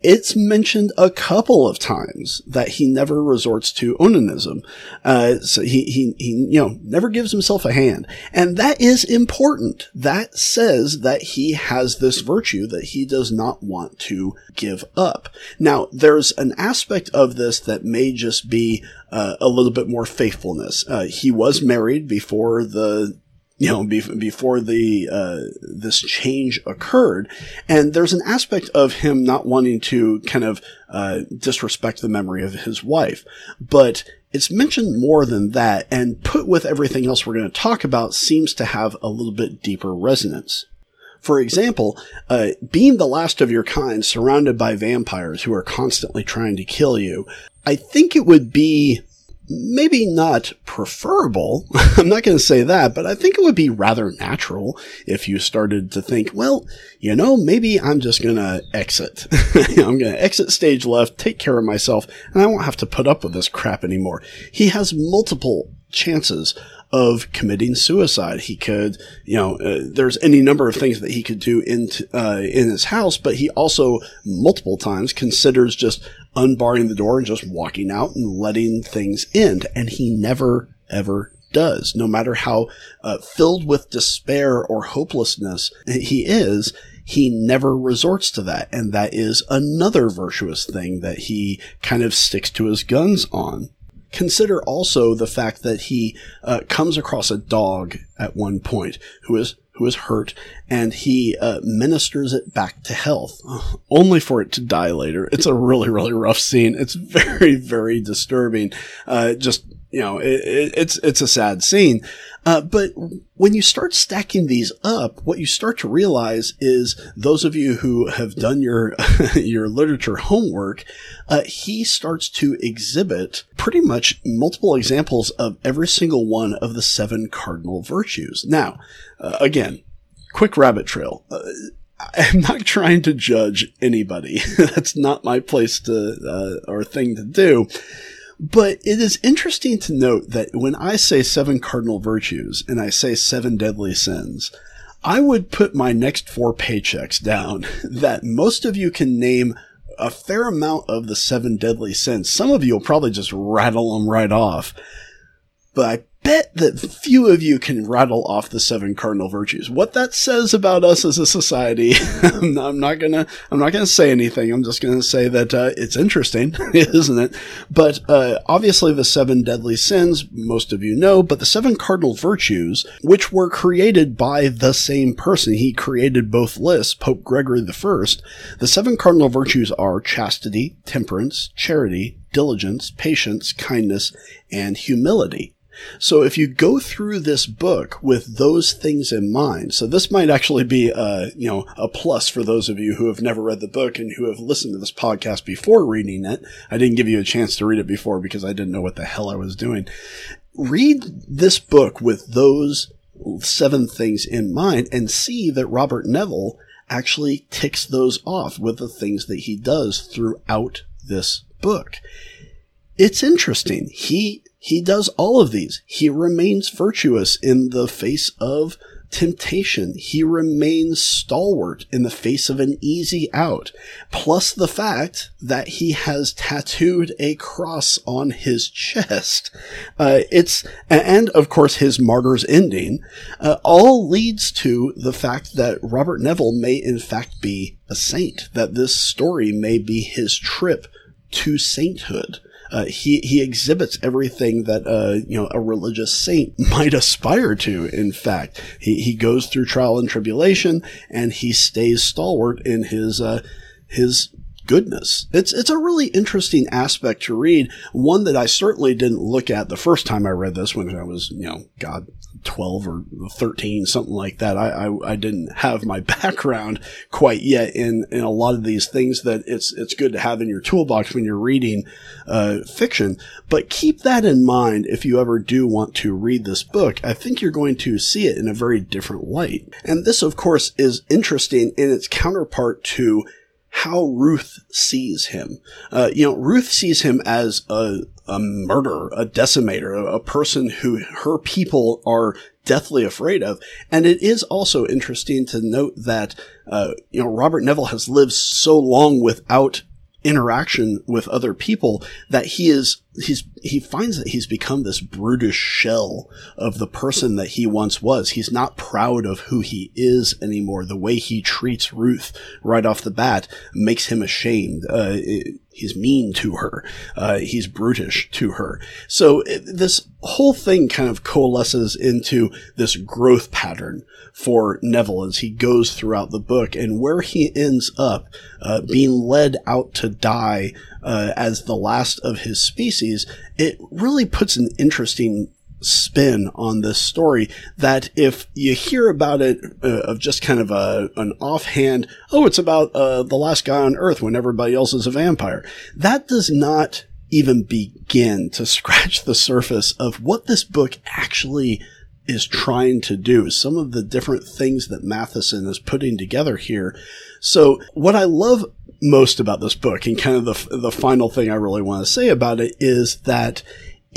it's 0.00 0.36
mentioned 0.36 0.92
a 0.96 1.10
couple 1.10 1.66
of 1.66 1.78
times 1.78 2.40
that 2.46 2.68
he 2.68 2.86
never 2.86 3.22
resorts 3.22 3.72
to 3.72 3.96
onanism. 3.96 4.62
Uh, 5.04 5.40
so 5.40 5.62
he, 5.62 5.84
he, 5.84 6.14
he, 6.18 6.46
you 6.50 6.60
know, 6.60 6.78
never 6.82 7.08
gives 7.08 7.32
himself 7.32 7.64
a 7.64 7.72
hand. 7.72 8.06
And 8.32 8.56
that 8.56 8.80
is 8.80 9.02
important. 9.02 9.88
That 9.94 10.36
says 10.38 11.00
that 11.00 11.22
he 11.22 11.52
has 11.52 11.98
this 11.98 12.20
virtue 12.20 12.66
that 12.68 12.84
he 12.84 13.04
does 13.04 13.32
not 13.32 13.62
want 13.62 13.98
to 14.00 14.36
give 14.54 14.84
up. 14.96 15.28
Now, 15.58 15.88
there's 15.90 16.30
an 16.38 16.54
aspect 16.56 17.10
of 17.10 17.34
this 17.34 17.58
that 17.60 17.84
may 17.84 18.12
just 18.12 18.48
be 18.48 18.84
uh, 19.10 19.36
a 19.40 19.48
little 19.48 19.72
bit 19.72 19.88
more 19.88 20.06
faithfulness. 20.06 20.84
Uh, 20.88 21.06
he 21.08 21.32
was 21.32 21.60
married 21.60 22.06
before 22.06 22.64
the 22.64 23.18
you 23.58 23.68
know, 23.68 23.84
be- 23.84 24.16
before 24.16 24.60
the 24.60 25.08
uh, 25.10 25.40
this 25.60 26.00
change 26.00 26.60
occurred, 26.64 27.28
and 27.68 27.92
there's 27.92 28.12
an 28.12 28.22
aspect 28.24 28.68
of 28.70 28.94
him 28.94 29.24
not 29.24 29.46
wanting 29.46 29.80
to 29.80 30.20
kind 30.20 30.44
of 30.44 30.62
uh, 30.88 31.20
disrespect 31.36 32.00
the 32.00 32.08
memory 32.08 32.44
of 32.44 32.54
his 32.54 32.84
wife, 32.84 33.24
but 33.60 34.04
it's 34.32 34.50
mentioned 34.50 35.00
more 35.00 35.26
than 35.26 35.50
that, 35.50 35.88
and 35.90 36.22
put 36.22 36.46
with 36.46 36.64
everything 36.64 37.06
else 37.06 37.26
we're 37.26 37.34
going 37.34 37.50
to 37.50 37.60
talk 37.60 37.82
about, 37.82 38.14
seems 38.14 38.54
to 38.54 38.64
have 38.64 38.96
a 39.02 39.08
little 39.08 39.32
bit 39.32 39.62
deeper 39.62 39.92
resonance. 39.92 40.66
For 41.20 41.40
example, 41.40 41.98
uh, 42.30 42.50
being 42.70 42.96
the 42.96 43.06
last 43.06 43.40
of 43.40 43.50
your 43.50 43.64
kind, 43.64 44.04
surrounded 44.04 44.56
by 44.56 44.76
vampires 44.76 45.42
who 45.42 45.52
are 45.52 45.62
constantly 45.62 46.22
trying 46.22 46.56
to 46.56 46.64
kill 46.64 46.96
you, 46.96 47.26
I 47.66 47.74
think 47.74 48.14
it 48.14 48.24
would 48.24 48.52
be 48.52 49.02
maybe 49.48 50.06
not 50.06 50.52
preferable. 50.64 51.66
I'm 51.96 52.08
not 52.08 52.22
going 52.22 52.36
to 52.36 52.42
say 52.42 52.62
that, 52.62 52.94
but 52.94 53.06
I 53.06 53.14
think 53.14 53.36
it 53.36 53.42
would 53.42 53.54
be 53.54 53.70
rather 53.70 54.12
natural 54.12 54.78
if 55.06 55.28
you 55.28 55.38
started 55.38 55.90
to 55.92 56.02
think, 56.02 56.30
well, 56.34 56.66
you 56.98 57.14
know, 57.14 57.36
maybe 57.36 57.80
I'm 57.80 58.00
just 58.00 58.22
going 58.22 58.36
to 58.36 58.62
exit. 58.74 59.26
I'm 59.78 59.98
going 59.98 60.12
to 60.12 60.22
exit 60.22 60.50
stage 60.50 60.84
left, 60.84 61.18
take 61.18 61.38
care 61.38 61.58
of 61.58 61.64
myself, 61.64 62.06
and 62.32 62.42
I 62.42 62.46
won't 62.46 62.64
have 62.64 62.76
to 62.76 62.86
put 62.86 63.06
up 63.06 63.24
with 63.24 63.32
this 63.32 63.48
crap 63.48 63.84
anymore. 63.84 64.22
He 64.52 64.68
has 64.68 64.92
multiple 64.94 65.70
chances 65.90 66.54
of 66.90 67.30
committing 67.32 67.74
suicide. 67.74 68.40
He 68.40 68.56
could, 68.56 68.98
you 69.24 69.36
know, 69.36 69.56
uh, 69.56 69.80
there's 69.84 70.18
any 70.18 70.40
number 70.40 70.68
of 70.68 70.74
things 70.74 71.00
that 71.00 71.10
he 71.10 71.22
could 71.22 71.38
do 71.38 71.60
in 71.60 71.88
uh, 72.14 72.40
in 72.42 72.70
his 72.70 72.84
house, 72.84 73.18
but 73.18 73.36
he 73.36 73.50
also 73.50 74.00
multiple 74.24 74.76
times 74.76 75.12
considers 75.12 75.76
just 75.76 76.08
unbarring 76.36 76.88
the 76.88 76.94
door 76.94 77.18
and 77.18 77.26
just 77.26 77.48
walking 77.48 77.90
out 77.90 78.14
and 78.14 78.38
letting 78.38 78.82
things 78.82 79.26
in, 79.32 79.60
and 79.74 79.90
he 79.90 80.10
never 80.10 80.68
ever 80.90 81.32
does. 81.52 81.94
No 81.94 82.06
matter 82.06 82.34
how 82.34 82.68
uh, 83.02 83.18
filled 83.18 83.66
with 83.66 83.90
despair 83.90 84.64
or 84.64 84.82
hopelessness 84.82 85.72
he 85.86 86.24
is, 86.26 86.72
he 87.04 87.30
never 87.30 87.76
resorts 87.76 88.30
to 88.32 88.42
that. 88.42 88.68
And 88.72 88.92
that 88.92 89.14
is 89.14 89.42
another 89.48 90.10
virtuous 90.10 90.66
thing 90.66 91.00
that 91.00 91.18
he 91.20 91.60
kind 91.82 92.02
of 92.02 92.14
sticks 92.14 92.50
to 92.50 92.66
his 92.66 92.84
guns 92.84 93.26
on. 93.32 93.70
Consider 94.12 94.62
also 94.62 95.14
the 95.14 95.26
fact 95.26 95.62
that 95.62 95.82
he 95.82 96.16
uh, 96.42 96.60
comes 96.68 96.96
across 96.96 97.30
a 97.30 97.38
dog 97.38 97.96
at 98.18 98.36
one 98.36 98.60
point 98.60 98.98
who 99.22 99.36
is 99.36 99.56
who 99.78 99.86
is 99.86 99.94
hurt, 99.94 100.34
and 100.68 100.92
he 100.92 101.36
uh, 101.40 101.60
ministers 101.62 102.32
it 102.32 102.52
back 102.52 102.82
to 102.82 102.92
health, 102.92 103.40
only 103.90 104.18
for 104.18 104.40
it 104.42 104.50
to 104.52 104.60
die 104.60 104.90
later. 104.90 105.28
It's 105.30 105.46
a 105.46 105.54
really, 105.54 105.88
really 105.88 106.12
rough 106.12 106.38
scene. 106.38 106.74
It's 106.76 106.94
very, 106.94 107.54
very 107.54 108.00
disturbing. 108.00 108.72
Uh, 109.06 109.34
just 109.34 109.64
you 109.90 110.00
know, 110.00 110.18
it, 110.18 110.40
it, 110.44 110.74
it's 110.76 110.98
it's 110.98 111.20
a 111.20 111.28
sad 111.28 111.62
scene. 111.62 112.00
Uh, 112.44 112.60
but 112.60 112.92
when 113.34 113.52
you 113.52 113.62
start 113.62 113.92
stacking 113.94 114.46
these 114.46 114.72
up, 114.82 115.20
what 115.24 115.38
you 115.38 115.46
start 115.46 115.78
to 115.78 115.88
realize 115.88 116.54
is 116.60 117.00
those 117.16 117.44
of 117.44 117.54
you 117.54 117.74
who 117.76 118.06
have 118.08 118.34
done 118.34 118.62
your 118.62 118.94
your 119.34 119.68
literature 119.68 120.16
homework, 120.16 120.84
uh, 121.28 121.42
he 121.44 121.84
starts 121.84 122.28
to 122.28 122.56
exhibit 122.60 123.44
pretty 123.56 123.80
much 123.80 124.20
multiple 124.24 124.74
examples 124.74 125.30
of 125.30 125.56
every 125.64 125.88
single 125.88 126.26
one 126.26 126.54
of 126.54 126.74
the 126.74 126.82
seven 126.82 127.28
cardinal 127.28 127.82
virtues. 127.82 128.44
Now, 128.46 128.78
uh, 129.20 129.36
again, 129.40 129.82
quick 130.32 130.56
rabbit 130.56 130.86
trail. 130.86 131.24
Uh, 131.30 131.40
I'm 132.14 132.40
not 132.40 132.64
trying 132.64 133.02
to 133.02 133.14
judge 133.14 133.72
anybody. 133.80 134.40
That's 134.58 134.96
not 134.96 135.24
my 135.24 135.40
place 135.40 135.80
to 135.80 136.60
uh, 136.66 136.70
or 136.70 136.84
thing 136.84 137.16
to 137.16 137.24
do. 137.24 137.68
But 138.40 138.78
it 138.84 139.00
is 139.00 139.18
interesting 139.22 139.78
to 139.80 139.92
note 139.92 140.30
that 140.30 140.50
when 140.54 140.74
I 140.76 140.96
say 140.96 141.22
seven 141.22 141.58
cardinal 141.58 141.98
virtues 141.98 142.62
and 142.68 142.80
I 142.80 142.90
say 142.90 143.14
seven 143.14 143.56
deadly 143.56 143.94
sins, 143.94 144.52
I 145.02 145.20
would 145.20 145.50
put 145.50 145.74
my 145.74 145.92
next 145.92 146.28
four 146.28 146.54
paychecks 146.54 147.22
down 147.22 147.66
that 147.84 148.22
most 148.22 148.64
of 148.64 148.76
you 148.76 148.90
can 148.90 149.18
name 149.18 149.54
a 149.98 150.10
fair 150.10 150.46
amount 150.46 150.84
of 150.88 151.08
the 151.08 151.16
seven 151.16 151.56
deadly 151.56 151.92
sins. 151.92 152.30
Some 152.30 152.50
of 152.50 152.62
you 152.62 152.74
will 152.74 152.80
probably 152.80 153.10
just 153.10 153.32
rattle 153.32 153.98
them 153.98 154.08
right 154.08 154.30
off. 154.30 154.72
But 155.74 155.84
I 155.86 156.04
bet 156.28 156.54
that 156.56 156.78
few 156.78 157.26
of 157.28 157.42
you 157.42 157.58
can 157.58 157.88
rattle 157.88 158.22
off 158.24 158.50
the 158.50 158.60
seven 158.60 158.94
cardinal 158.94 159.30
virtues. 159.30 159.70
What 159.70 159.94
that 159.94 160.12
says 160.12 160.52
about 160.52 160.84
us 160.84 161.02
as 161.02 161.16
a 161.16 161.24
society, 161.24 161.94
I'm 162.22 162.78
not 162.78 162.98
gonna, 162.98 163.26
I'm 163.50 163.58
not 163.58 163.72
gonna 163.72 163.86
say 163.86 164.10
anything. 164.10 164.52
I'm 164.52 164.62
just 164.62 164.82
gonna 164.82 165.02
say 165.02 165.28
that 165.28 165.54
uh, 165.54 165.70
it's 165.78 165.96
interesting, 165.96 166.54
isn't 166.74 167.18
it? 167.18 167.34
But 167.70 168.00
uh, 168.10 168.40
obviously, 168.44 168.92
the 168.92 169.06
seven 169.06 169.42
deadly 169.42 169.76
sins, 169.76 170.26
most 170.30 170.70
of 170.70 170.82
you 170.82 170.94
know, 170.94 171.22
but 171.22 171.38
the 171.38 171.46
seven 171.46 171.76
cardinal 171.76 172.14
virtues, 172.14 172.84
which 173.02 173.32
were 173.32 173.48
created 173.48 174.18
by 174.18 174.48
the 174.48 174.74
same 174.74 175.14
person, 175.14 175.54
he 175.54 175.72
created 175.72 176.30
both 176.30 176.58
lists, 176.58 176.92
Pope 176.92 177.24
Gregory 177.24 177.62
the 177.62 177.72
First. 177.72 178.22
The 178.58 178.68
seven 178.68 178.98
cardinal 178.98 179.30
virtues 179.30 179.72
are 179.72 179.98
chastity, 179.98 180.76
temperance, 180.84 181.48
charity, 181.56 182.18
diligence, 182.34 182.90
patience, 182.90 183.54
kindness, 183.54 184.14
and 184.52 184.76
humility. 184.76 185.54
So 185.98 186.22
if 186.22 186.36
you 186.36 186.46
go 186.46 186.78
through 186.78 187.20
this 187.20 187.46
book 187.46 187.98
with 188.02 188.36
those 188.36 188.72
things 188.72 189.12
in 189.12 189.32
mind, 189.32 189.74
so 189.74 189.86
this 189.86 190.10
might 190.10 190.30
actually 190.30 190.64
be 190.64 190.90
a, 190.90 191.30
you 191.36 191.48
know, 191.48 191.66
a 191.76 191.88
plus 191.88 192.28
for 192.28 192.42
those 192.42 192.68
of 192.68 192.78
you 192.78 192.94
who 192.94 193.08
have 193.08 193.20
never 193.20 193.42
read 193.42 193.60
the 193.60 193.68
book 193.68 193.98
and 193.98 194.12
who 194.12 194.28
have 194.28 194.38
listened 194.38 194.74
to 194.74 194.78
this 194.78 194.92
podcast 194.92 195.44
before 195.44 195.84
reading 195.84 196.24
it. 196.24 196.42
I 196.70 196.78
didn't 196.78 196.96
give 196.96 197.08
you 197.08 197.20
a 197.20 197.24
chance 197.24 197.56
to 197.56 197.66
read 197.66 197.78
it 197.78 197.86
before 197.86 198.20
because 198.20 198.44
I 198.44 198.52
didn't 198.52 198.72
know 198.72 198.82
what 198.82 198.96
the 198.96 199.04
hell 199.04 199.30
I 199.30 199.36
was 199.36 199.56
doing. 199.56 199.86
Read 200.54 201.02
this 201.28 201.58
book 201.58 202.00
with 202.00 202.32
those 202.32 202.92
seven 203.40 203.86
things 203.86 204.24
in 204.24 204.52
mind 204.52 204.88
and 204.92 205.10
see 205.10 205.50
that 205.50 205.66
Robert 205.66 206.06
Neville 206.06 206.58
actually 206.90 207.46
ticks 207.50 207.84
those 207.84 208.18
off 208.24 208.58
with 208.58 208.78
the 208.78 208.88
things 208.88 209.26
that 209.26 209.40
he 209.40 209.56
does 209.56 210.00
throughout 210.00 210.82
this 211.06 211.44
book. 211.60 211.96
It's 212.96 213.22
interesting. 213.22 213.88
He 213.92 214.42
he 214.68 214.82
does 214.82 215.08
all 215.16 215.40
of 215.40 215.50
these. 215.50 215.80
He 215.86 216.10
remains 216.10 216.68
virtuous 216.68 217.36
in 217.36 217.70
the 217.70 217.88
face 217.88 218.30
of 218.38 218.76
temptation. 219.10 219.94
He 219.96 220.22
remains 220.22 221.00
stalwart 221.00 221.86
in 221.90 222.02
the 222.02 222.10
face 222.10 222.50
of 222.50 222.60
an 222.60 222.76
easy 222.82 223.32
out. 223.32 223.72
Plus 224.10 224.52
the 224.52 224.68
fact 224.68 225.30
that 225.40 225.68
he 225.68 225.92
has 225.92 226.34
tattooed 226.34 227.14
a 227.18 227.34
cross 227.36 227.98
on 228.04 228.28
his 228.28 228.68
chest. 228.68 229.50
Uh, 229.98 230.20
it's, 230.30 230.66
and 230.90 231.30
of 231.30 231.48
course 231.48 231.76
his 231.76 231.98
martyr's 231.98 232.44
ending, 232.44 233.02
uh, 233.40 233.56
all 233.64 234.06
leads 234.06 234.52
to 234.52 234.92
the 234.96 235.14
fact 235.14 235.56
that 235.56 235.78
Robert 235.80 236.20
Neville 236.20 236.52
may 236.52 236.74
in 236.74 236.98
fact 236.98 237.40
be 237.40 237.78
a 237.88 237.94
saint, 237.94 238.50
that 238.52 238.74
this 238.74 238.94
story 238.94 239.50
may 239.50 239.78
be 239.78 240.02
his 240.02 240.38
trip 240.38 240.88
to 241.30 241.56
sainthood. 241.56 242.40
Uh, 242.70 242.84
he 242.84 243.20
he 243.20 243.42
exhibits 243.42 243.98
everything 244.02 244.64
that 244.64 244.86
uh, 244.86 245.24
you 245.26 245.36
know 245.36 245.48
a 245.50 245.60
religious 245.60 246.12
saint 246.12 246.58
might 246.70 246.94
aspire 246.94 247.54
to. 247.56 247.86
In 247.86 248.12
fact, 248.12 248.62
he 248.80 249.02
he 249.02 249.14
goes 249.14 249.46
through 249.46 249.66
trial 249.66 249.98
and 249.98 250.08
tribulation, 250.08 250.82
and 251.10 251.32
he 251.32 251.52
stays 251.52 252.02
stalwart 252.02 252.60
in 252.66 252.84
his 252.84 253.20
uh, 253.20 253.42
his 253.86 254.30
goodness. 254.66 255.26
It's 255.32 255.52
it's 255.52 255.70
a 255.70 255.78
really 255.78 256.06
interesting 256.08 256.66
aspect 256.70 257.22
to 257.24 257.36
read. 257.36 257.72
One 257.92 258.22
that 258.24 258.36
I 258.36 258.46
certainly 258.46 258.94
didn't 258.94 259.20
look 259.20 259.50
at 259.50 259.68
the 259.68 259.76
first 259.76 260.06
time 260.06 260.26
I 260.26 260.30
read 260.30 260.54
this 260.54 260.76
when 260.76 260.94
I 260.94 261.02
was 261.02 261.30
you 261.30 261.46
know 261.46 261.64
God 261.80 262.06
12 262.44 262.88
or 262.88 263.04
13, 263.30 263.86
something 263.86 264.12
like 264.12 264.38
that. 264.38 264.56
I, 264.56 264.86
I, 264.86 265.12
I, 265.12 265.16
didn't 265.16 265.58
have 265.58 265.84
my 265.84 266.00
background 266.22 266.80
quite 267.10 267.42
yet 267.42 267.74
in, 267.74 268.04
in 268.10 268.20
a 268.20 268.30
lot 268.30 268.54
of 268.54 268.64
these 268.64 268.86
things 268.86 269.22
that 269.22 269.42
it's, 269.46 269.72
it's 269.72 269.94
good 269.94 270.12
to 270.12 270.20
have 270.20 270.40
in 270.40 270.48
your 270.48 270.60
toolbox 270.60 271.14
when 271.14 271.24
you're 271.24 271.38
reading, 271.38 271.84
uh, 272.26 272.60
fiction. 272.62 273.16
But 273.48 273.70
keep 273.70 274.00
that 274.00 274.24
in 274.24 274.44
mind 274.44 274.86
if 274.86 275.04
you 275.04 275.20
ever 275.20 275.38
do 275.38 275.66
want 275.66 275.94
to 275.96 276.14
read 276.14 276.44
this 276.44 276.62
book. 276.62 277.00
I 277.04 277.14
think 277.14 277.40
you're 277.40 277.50
going 277.50 277.76
to 277.76 277.98
see 277.98 278.26
it 278.26 278.38
in 278.38 278.48
a 278.48 278.54
very 278.54 278.80
different 278.80 279.28
light. 279.28 279.68
And 279.84 280.04
this, 280.04 280.22
of 280.22 280.36
course, 280.36 280.72
is 280.78 281.02
interesting 281.08 281.72
in 281.76 281.90
its 281.90 282.08
counterpart 282.08 282.84
to 282.84 283.24
how 283.70 284.06
Ruth 284.06 284.60
sees 284.70 285.26
him. 285.26 285.58
Uh, 285.92 286.10
you 286.12 286.24
know, 286.24 286.36
Ruth 286.36 286.70
sees 286.70 287.02
him 287.02 287.20
as 287.24 287.62
a, 287.68 288.00
a 288.28 288.38
murderer, 288.38 289.10
a 289.16 289.26
decimator, 289.26 290.14
a, 290.14 290.20
person 290.20 290.68
who 290.68 290.98
her 291.22 291.38
people 291.38 292.02
are 292.06 292.36
deathly 292.64 293.04
afraid 293.04 293.42
of. 293.42 293.58
And 293.90 294.04
it 294.04 294.22
is 294.22 294.42
also 294.44 294.86
interesting 294.86 295.46
to 295.46 295.60
note 295.62 295.94
that, 295.96 296.34
uh, 296.66 296.92
you 297.10 297.22
know, 297.22 297.28
Robert 297.28 297.62
Neville 297.64 297.86
has 297.86 298.08
lived 298.08 298.32
so 298.32 298.78
long 298.78 299.20
without 299.20 299.82
interaction 300.24 301.02
with 301.06 301.28
other 301.28 301.54
people 301.54 302.02
that 302.28 302.44
he 302.44 302.68
is 302.68 303.02
he's 303.14 303.44
he 303.62 303.78
finds 303.78 304.18
that 304.18 304.28
he's 304.28 304.46
become 304.46 304.82
this 304.82 305.00
brutish 305.00 305.56
shell 305.56 306.28
of 306.56 306.78
the 306.78 306.86
person 306.86 307.36
that 307.36 307.48
he 307.48 307.66
once 307.66 308.02
was. 308.02 308.30
He's 308.30 308.50
not 308.50 308.76
proud 308.76 309.24
of 309.24 309.40
who 309.40 309.60
he 309.60 309.92
is 309.94 310.34
anymore. 310.42 310.84
The 310.84 310.96
way 310.96 311.16
he 311.16 311.40
treats 311.40 311.92
Ruth 311.92 312.36
right 312.62 312.84
off 312.84 313.00
the 313.00 313.10
bat 313.10 313.48
makes 313.72 314.06
him 314.06 314.22
ashamed. 314.22 314.84
Uh, 314.90 315.12
it, 315.14 315.60
he's 315.78 315.96
mean 315.96 316.32
to 316.34 316.56
her. 316.56 316.84
Uh, 317.16 317.38
he's 317.38 317.66
brutish 317.66 318.30
to 318.32 318.52
her. 318.52 318.80
So 319.06 319.40
it, 319.42 319.62
this 319.64 320.08
whole 320.22 320.52
thing 320.52 320.88
kind 320.88 321.08
of 321.08 321.24
coalesces 321.24 321.94
into 321.94 322.50
this 322.76 322.96
growth 322.96 323.50
pattern 323.50 324.04
for 324.32 324.78
Neville 324.82 325.24
as 325.24 325.38
he 325.38 325.50
goes 325.50 325.94
throughout 325.94 326.30
the 326.30 326.40
book 326.40 326.74
and 326.74 327.00
where 327.00 327.20
he 327.20 327.54
ends 327.56 327.90
up 327.98 328.26
uh, 328.60 328.80
being 328.80 329.10
led 329.10 329.56
out 329.66 329.94
to 329.94 330.08
die 330.08 330.72
uh, 331.02 331.32
as 331.36 331.64
the 331.64 331.76
last 331.76 332.18
of 332.20 332.40
his 332.40 332.60
species, 332.60 333.26
it 333.56 333.78
really 333.90 334.26
puts 334.26 334.56
an 334.56 334.68
interesting 334.78 335.48
spin 335.80 336.50
on 336.54 336.80
this 336.80 336.98
story 336.98 337.48
that 337.76 338.10
if 338.16 338.46
you 338.54 338.74
hear 338.74 339.08
about 339.08 339.40
it 339.40 339.58
uh, 339.82 340.00
of 340.00 340.18
just 340.18 340.42
kind 340.42 340.60
of 340.60 340.70
a 340.70 341.10
an 341.16 341.32
offhand 341.40 342.06
oh 342.32 342.46
it's 342.46 342.58
about 342.58 342.90
uh, 342.94 343.22
the 343.22 343.36
last 343.36 343.64
guy 343.64 343.82
on 343.82 343.96
earth 343.96 344.20
when 344.20 344.34
everybody 344.34 344.74
else 344.74 344.92
is 344.92 345.06
a 345.06 345.10
vampire 345.10 345.64
that 345.96 346.26
does 346.26 346.50
not 346.50 347.04
even 347.30 347.62
begin 347.62 348.50
to 348.50 348.66
scratch 348.66 349.24
the 349.24 349.34
surface 349.34 349.92
of 349.92 350.22
what 350.22 350.46
this 350.46 350.64
book 350.64 350.98
actually 351.06 351.82
is 352.30 352.46
trying 352.46 353.00
to 353.00 353.16
do. 353.16 353.48
Some 353.48 353.78
of 353.78 353.92
the 353.92 354.02
different 354.02 354.44
things 354.44 354.88
that 354.88 355.02
matheson 355.02 355.66
is 355.66 355.78
putting 355.78 356.18
together 356.18 356.56
here. 356.56 356.94
So 357.40 357.80
what 357.94 358.16
i 358.16 358.24
love 358.24 358.64
most 359.00 359.40
about 359.40 359.60
this 359.60 359.74
book 359.74 360.06
and 360.06 360.18
kind 360.18 360.36
of 360.36 360.44
the, 360.44 360.76
the 360.76 360.90
final 360.90 361.30
thing 361.30 361.50
I 361.50 361.54
really 361.54 361.82
want 361.82 362.04
to 362.04 362.12
say 362.12 362.28
about 362.28 362.60
it 362.60 362.74
is 362.80 363.20
that 363.22 363.62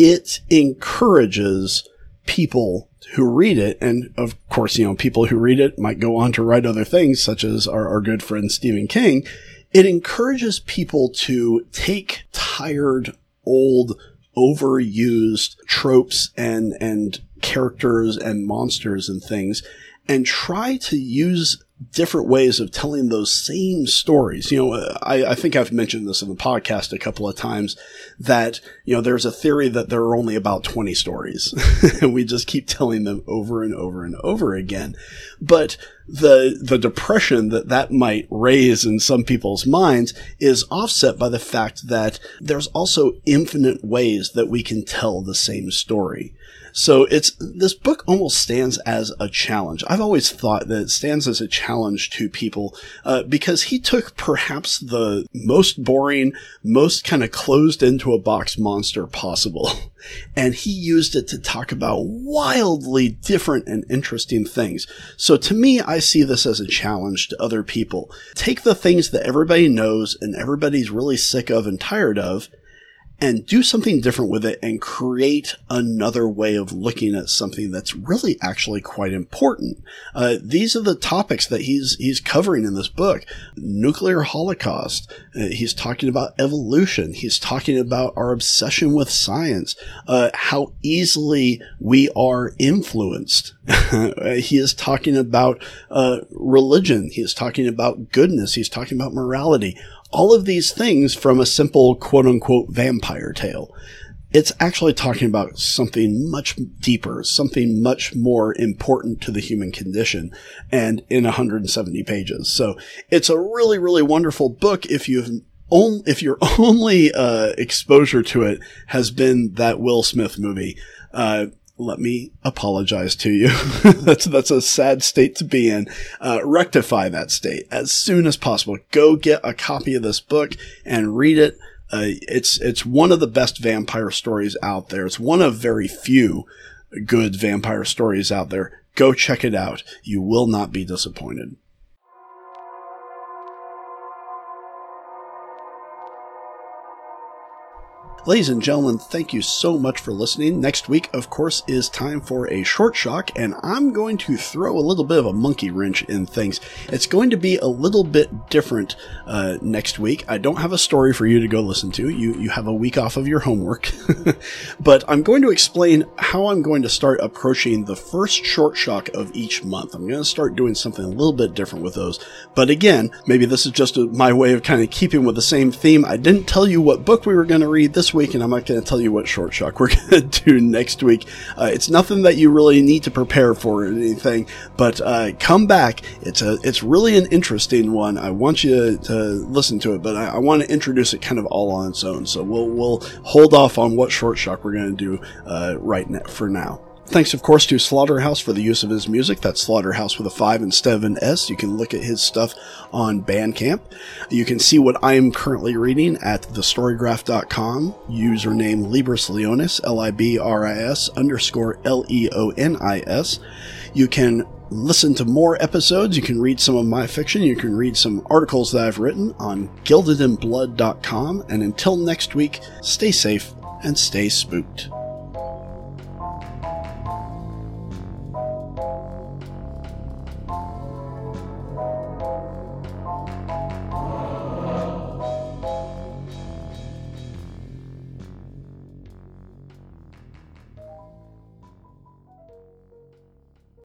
it 0.02 0.42
encourages 0.50 1.88
people 2.26 2.90
who 3.14 3.30
read 3.30 3.60
it. 3.60 3.78
And 3.80 4.14
of 4.18 4.36
course, 4.50 4.78
you 4.78 4.86
know, 4.86 4.96
people 4.96 5.28
who 5.28 5.38
read 5.38 5.60
it 5.60 5.78
might 5.78 6.00
go 6.00 6.16
on 6.16 6.32
to 6.34 6.44
write 6.44 6.66
other 6.66 6.84
things, 6.84 7.24
such 7.24 7.44
as 7.44 7.68
our, 7.68 7.88
our 7.88 8.02
good 8.02 8.24
friend 8.24 8.52
Stephen 8.52 8.88
King. 8.88 9.24
It 9.72 9.86
encourages 9.86 10.60
people 10.60 11.10
to 11.10 11.68
take 11.72 12.24
tired, 12.32 13.16
old, 13.46 14.00
overused 14.36 15.58
tropes 15.68 16.32
and, 16.36 16.74
and 16.82 17.22
characters 17.42 18.18
and 18.18 18.48
monsters 18.48 19.08
and 19.08 19.22
things 19.22 19.62
and 20.08 20.26
try 20.26 20.78
to 20.78 20.98
use 20.98 21.64
different 21.90 22.28
ways 22.28 22.60
of 22.60 22.72
telling 22.72 23.10
those 23.10 23.34
same 23.34 23.88
stories. 23.88 24.52
You 24.52 24.58
know, 24.60 24.98
I, 25.02 25.26
I, 25.26 25.36
think 25.36 25.56
I've 25.56 25.72
mentioned 25.72 26.08
this 26.08 26.22
in 26.22 26.30
the 26.30 26.36
podcast 26.36 26.94
a 26.94 27.00
couple 27.00 27.28
of 27.28 27.36
times 27.36 27.76
that, 28.20 28.60
you 28.86 28.94
know, 28.94 29.02
there's 29.02 29.26
a 29.26 29.32
theory 29.32 29.68
that 29.70 29.90
there 29.90 30.02
are 30.02 30.16
only 30.16 30.36
about 30.36 30.64
20 30.64 30.94
stories 30.94 31.54
and 32.02 32.14
we 32.14 32.24
just 32.24 32.46
keep 32.48 32.68
telling 32.68 33.04
them 33.04 33.24
over 33.26 33.64
and 33.64 33.74
over 33.74 34.06
and 34.06 34.16
over 34.24 34.54
again. 34.54 34.96
But 35.42 35.78
the, 36.08 36.60
the 36.62 36.78
depression 36.78 37.50
that 37.50 37.70
that 37.70 37.92
might 37.92 38.28
raise 38.30 38.86
in 38.86 39.00
some 39.00 39.24
people's 39.24 39.66
minds 39.66 40.14
is 40.40 40.66
offset 40.70 41.18
by 41.18 41.30
the 41.30 41.40
fact 41.40 41.88
that 41.88 42.20
there's 42.40 42.68
also 42.68 43.14
infinite 43.26 43.84
ways 43.84 44.32
that 44.34 44.50
we 44.50 44.62
can 44.62 44.86
tell 44.86 45.22
the 45.22 45.36
same 45.36 45.72
story. 45.72 46.36
So 46.74 47.06
it's 47.06 47.32
this 47.40 47.74
book 47.74 48.04
almost 48.08 48.38
stands 48.38 48.78
as 48.80 49.12
a 49.20 49.28
challenge. 49.28 49.84
I've 49.88 50.02
always 50.02 50.32
thought 50.32 50.68
that 50.68 50.84
it 50.84 50.90
stands 50.90 51.28
as 51.28 51.42
a 51.42 51.48
challenge 51.48 52.10
to 52.12 52.30
people 52.30 52.76
uh, 53.04 53.24
because 53.24 53.64
he 53.64 53.80
took 53.80 54.16
perhaps 54.16 54.80
the 54.80 55.26
most 55.34 55.84
boring, 55.84 56.34
most 56.64 57.04
kind 57.04 57.24
of 57.24 57.32
closed 57.32 57.84
into 57.84 58.14
a 58.14 58.20
box 58.20 58.58
monster 58.58 59.06
possible, 59.08 59.72
and 60.36 60.54
he 60.54 60.72
used 60.72 61.16
it 61.16 61.28
to 61.30 61.40
talk 61.40 61.72
about 61.72 62.06
wildly 62.06 63.10
different 63.10 63.68
and 63.68 63.86
interesting 63.90 64.46
things. 64.46 64.88
So 65.18 65.38
to 65.38 65.54
me, 65.54 65.82
I 65.82 66.00
see 66.00 66.24
this 66.24 66.46
as 66.46 66.60
a 66.60 66.68
challenge 66.68 67.28
to 67.30 67.42
other 67.42 67.64
people. 67.64 68.12
Take 68.36 68.64
the 68.64 68.76
things 68.76 69.12
that 69.12 69.26
everybody 69.26 69.68
knows 69.68 70.18
and 70.22 70.36
everybody's 70.36 70.90
really 70.90 71.18
sick 71.18 71.50
of 71.50 71.68
and 71.68 71.80
tired 71.80 72.18
of 72.18 72.50
and 73.22 73.46
do 73.46 73.62
something 73.62 74.02
different 74.02 74.32
with 74.32 74.44
it 74.44 74.58
and 74.64 74.82
create 74.82 75.56
another 75.70 76.28
way 76.28 76.56
of 76.56 76.72
looking 76.72 77.14
at 77.14 77.30
something 77.30 77.70
that's 77.70 77.96
really 77.96 78.38
actually 78.42 78.82
quite 78.82 79.14
important. 79.14 79.78
Uh, 80.16 80.38
these 80.42 80.76
are 80.76 80.82
the 80.82 80.96
topics 80.96 81.46
that 81.46 81.62
he's 81.62 81.96
he's 82.00 82.20
covering 82.20 82.66
in 82.66 82.74
this 82.74 82.88
book: 82.88 83.24
nuclear 83.56 84.22
holocaust. 84.22 85.12
Uh, 85.36 85.48
he's 85.50 85.74
talking 85.74 86.10
about 86.10 86.34
evolution. 86.40 87.14
He's 87.14 87.38
talking 87.38 87.78
about 87.78 88.14
our 88.18 88.32
obsession 88.32 88.94
with 88.94 89.10
science, 89.10 89.76
uh, 90.08 90.32
how 90.34 90.74
easily 90.82 91.62
we 91.80 92.10
are 92.16 92.54
influenced. 92.58 93.54
he 93.92 94.58
is 94.58 94.74
talking 94.74 95.16
about 95.16 95.64
uh, 95.92 96.22
religion. 96.32 97.10
He 97.12 97.22
is 97.22 97.36
talking 97.36 97.68
about 97.68 98.12
goodness. 98.12 98.56
He's 98.56 98.70
talking 98.70 98.98
about 98.98 99.14
morality 99.14 99.78
all 100.12 100.34
of 100.34 100.46
these 100.46 100.72
things 100.72 101.16
from 101.16 101.40
a 101.40 101.46
simple 101.46 101.96
quote 101.96 102.26
unquote 102.26 102.70
vampire 102.70 103.34
tale. 103.34 103.74
It's 104.34 104.54
actually 104.62 104.94
talking 104.94 105.28
about 105.28 105.60
something 105.60 106.30
much 106.30 106.56
deeper, 106.80 107.22
something 107.24 107.82
much 107.82 108.16
more 108.16 108.56
important 108.58 109.20
to 109.22 109.32
the 109.32 109.42
human 109.42 109.74
condition, 109.74 110.32
and 110.72 111.04
in 111.10 111.26
170 111.26 112.04
pages. 112.04 112.50
So 112.50 112.78
it's 113.10 113.30
a 113.30 113.38
really, 113.38 113.78
really 113.78 114.02
wonderful 114.02 114.48
book 114.48 114.86
if 114.86 115.10
you've 115.10 115.42
only, 115.70 116.04
if 116.06 116.22
your 116.22 116.38
only 116.60 117.12
uh, 117.14 117.54
exposure 117.58 118.24
to 118.24 118.44
it 118.44 118.62
has 118.88 119.12
been 119.12 119.54
that 119.56 119.80
Will 119.82 120.04
Smith 120.04 120.40
movie. 120.40 120.78
Uh, 121.14 121.48
let 121.78 122.00
me 122.00 122.32
apologize 122.44 123.16
to 123.16 123.32
you. 123.32 123.48
that's 123.92 124.26
that's 124.26 124.52
a 124.52 124.62
sad 124.62 125.04
state 125.04 125.36
to 125.38 125.44
be 125.44 125.70
in. 125.70 125.88
Uh, 126.20 126.40
rectify 126.44 127.10
that 127.10 127.32
state 127.32 127.68
as 127.72 127.92
soon 127.92 128.28
as 128.28 128.38
possible. 128.38 128.78
Go 128.92 129.16
get 129.16 129.42
a 129.44 129.54
copy 129.54 129.96
of 129.96 130.04
this 130.04 130.20
book 130.20 130.56
and 130.86 131.18
read 131.18 131.38
it. 131.38 131.58
Uh, 131.92 132.16
it's 132.28 132.60
it's 132.62 132.86
one 132.86 133.12
of 133.12 133.20
the 133.20 133.28
best 133.28 133.58
vampire 133.60 134.12
stories 134.12 134.56
out 134.62 134.90
there. 134.90 135.06
It's 135.06 135.20
one 135.20 135.42
of 135.42 135.56
very 135.56 135.88
few 135.88 136.46
good 137.06 137.36
vampire 137.36 137.86
stories 137.86 138.32
out 138.32 138.50
there. 138.50 138.82
Go 138.96 139.14
check 139.14 139.44
it 139.44 139.56
out. 139.56 139.84
You 140.04 140.22
will 140.22 140.48
not 140.48 140.72
be 140.72 140.86
disappointed. 140.86 141.56
Ladies 148.28 148.50
and 148.50 148.62
gentlemen, 148.62 149.00
thank 149.00 149.34
you 149.34 149.42
so 149.42 149.80
much 149.80 150.00
for 150.00 150.12
listening. 150.12 150.62
Next 150.62 150.88
week, 150.88 151.10
of 151.12 151.32
course, 151.32 151.64
is 151.66 151.90
time 151.90 152.22
for 152.22 152.48
a 152.54 152.62
short 152.62 152.96
shock, 152.96 153.32
and 153.36 153.56
I'm 153.64 153.94
going 153.94 154.18
to 154.18 154.38
throw 154.38 154.78
a 154.78 154.80
little 154.80 155.04
bit 155.04 155.18
of 155.18 155.26
a 155.26 155.34
monkey 155.34 155.72
wrench 155.72 156.04
in 156.04 156.28
things. 156.28 156.60
It's 156.90 157.08
going 157.08 157.32
to 157.32 157.36
be 157.36 157.58
a 157.58 157.66
little 157.66 158.04
bit 158.04 158.48
different 158.52 158.96
uh, 159.26 159.58
next 159.64 159.98
week. 159.98 160.24
I 160.28 160.38
don't 160.38 160.60
have 160.60 160.72
a 160.72 160.78
story 160.78 161.14
for 161.14 161.26
you 161.26 161.40
to 161.40 161.48
go 161.48 161.62
listen 161.62 161.90
to. 161.94 162.10
You 162.10 162.36
you 162.36 162.52
have 162.52 162.68
a 162.68 162.74
week 162.74 162.96
off 162.96 163.18
of 163.18 163.28
your 163.28 163.40
homework, 163.40 163.92
but 164.80 165.04
I'm 165.08 165.24
going 165.24 165.42
to 165.42 165.50
explain 165.50 166.06
how 166.20 166.50
I'm 166.50 166.62
going 166.62 166.84
to 166.84 166.90
start 166.90 167.22
approaching 167.22 167.86
the 167.86 167.96
first 167.96 168.46
short 168.46 168.78
shock 168.78 169.10
of 169.16 169.36
each 169.36 169.64
month. 169.64 169.96
I'm 169.96 170.08
going 170.08 170.22
to 170.22 170.26
start 170.26 170.56
doing 170.56 170.76
something 170.76 171.04
a 171.04 171.08
little 171.08 171.34
bit 171.34 171.56
different 171.56 171.84
with 171.84 171.96
those. 171.96 172.24
But 172.54 172.70
again, 172.70 173.10
maybe 173.26 173.48
this 173.48 173.66
is 173.66 173.72
just 173.72 173.98
a, 173.98 174.06
my 174.06 174.32
way 174.32 174.54
of 174.54 174.62
kind 174.62 174.84
of 174.84 174.92
keeping 174.92 175.24
with 175.24 175.34
the 175.34 175.42
same 175.42 175.72
theme. 175.72 176.06
I 176.06 176.18
didn't 176.18 176.48
tell 176.48 176.68
you 176.68 176.84
what 176.84 177.04
book 177.04 177.26
we 177.26 177.34
were 177.34 177.46
going 177.46 177.62
to 177.62 177.68
read 177.68 177.94
this 177.94 178.11
week, 178.14 178.34
and 178.34 178.44
I'm 178.44 178.50
not 178.50 178.66
going 178.66 178.80
to 178.80 178.86
tell 178.86 179.00
you 179.00 179.12
what 179.12 179.28
short 179.28 179.54
shock 179.54 179.80
we're 179.80 179.90
going 180.10 180.30
to 180.30 180.44
do 180.44 180.60
next 180.60 181.04
week. 181.04 181.28
Uh, 181.58 181.70
it's 181.72 181.90
nothing 181.90 182.24
that 182.24 182.38
you 182.38 182.50
really 182.50 182.82
need 182.82 183.04
to 183.04 183.12
prepare 183.12 183.54
for 183.54 183.84
or 183.84 183.88
anything, 183.88 184.48
but 184.78 185.02
uh, 185.02 185.32
come 185.40 185.68
back. 185.68 186.02
It's 186.22 186.42
a 186.42 186.58
it's 186.64 186.84
really 186.84 187.18
an 187.18 187.28
interesting 187.28 187.92
one. 187.92 188.18
I 188.18 188.32
want 188.32 188.64
you 188.64 188.98
to, 188.98 189.04
to 189.04 189.14
listen 189.14 189.80
to 189.80 189.94
it, 189.94 190.02
but 190.02 190.16
I, 190.16 190.28
I, 190.28 190.38
want 190.38 190.62
to 190.62 190.72
introduce 190.72 191.14
it 191.14 191.22
kind 191.22 191.40
of 191.40 191.46
all 191.48 191.72
on 191.72 191.90
its 191.90 192.04
own. 192.04 192.26
So 192.26 192.44
we'll 192.44 192.68
we'll 192.68 193.00
hold 193.24 193.54
off 193.54 193.78
on 193.78 193.96
what 193.96 194.12
short 194.12 194.38
shock 194.38 194.64
we're 194.64 194.74
going 194.74 194.96
to 194.96 195.18
do 195.18 195.24
uh, 195.46 195.76
right 195.80 196.10
now 196.10 196.24
for 196.28 196.50
now. 196.50 196.82
Thanks, 197.12 197.34
of 197.34 197.42
course, 197.42 197.66
to 197.66 197.78
Slaughterhouse 197.78 198.40
for 198.40 198.54
the 198.54 198.62
use 198.62 198.84
of 198.84 198.90
his 198.90 199.10
music. 199.10 199.42
That's 199.42 199.62
Slaughterhouse 199.62 200.18
with 200.18 200.26
a 200.28 200.30
5 200.30 200.62
instead 200.62 200.94
of 200.94 201.04
an 201.04 201.18
S. 201.22 201.50
You 201.50 201.58
can 201.58 201.76
look 201.76 201.94
at 201.94 202.04
his 202.04 202.22
stuff 202.22 202.54
on 202.94 203.22
Bandcamp. 203.22 203.82
You 204.30 204.46
can 204.46 204.60
see 204.60 204.80
what 204.80 204.96
I'm 205.04 205.34
currently 205.34 205.76
reading 205.76 206.18
at 206.22 206.44
thestorygraph.com. 206.44 207.96
Username 208.10 208.88
Libris 208.88 209.30
Leonis, 209.30 209.82
L-I-B-R-I-S 209.84 211.10
underscore 211.10 211.80
L-E-O-N-I-S. 211.84 213.40
You 213.94 214.08
can 214.08 214.48
listen 214.70 215.14
to 215.16 215.26
more 215.26 215.62
episodes. 215.62 216.16
You 216.16 216.24
can 216.24 216.40
read 216.40 216.62
some 216.62 216.78
of 216.78 216.86
my 216.86 217.08
fiction. 217.08 217.42
You 217.42 217.58
can 217.58 217.76
read 217.76 217.98
some 217.98 218.26
articles 218.30 218.72
that 218.72 218.88
I've 218.88 219.00
written 219.00 219.36
on 219.38 219.68
gildedinblood.com. 219.84 221.44
And 221.50 221.62
until 221.62 221.98
next 221.98 222.36
week, 222.36 222.62
stay 222.82 223.12
safe 223.12 223.52
and 223.84 224.00
stay 224.00 224.30
spooked. 224.30 224.88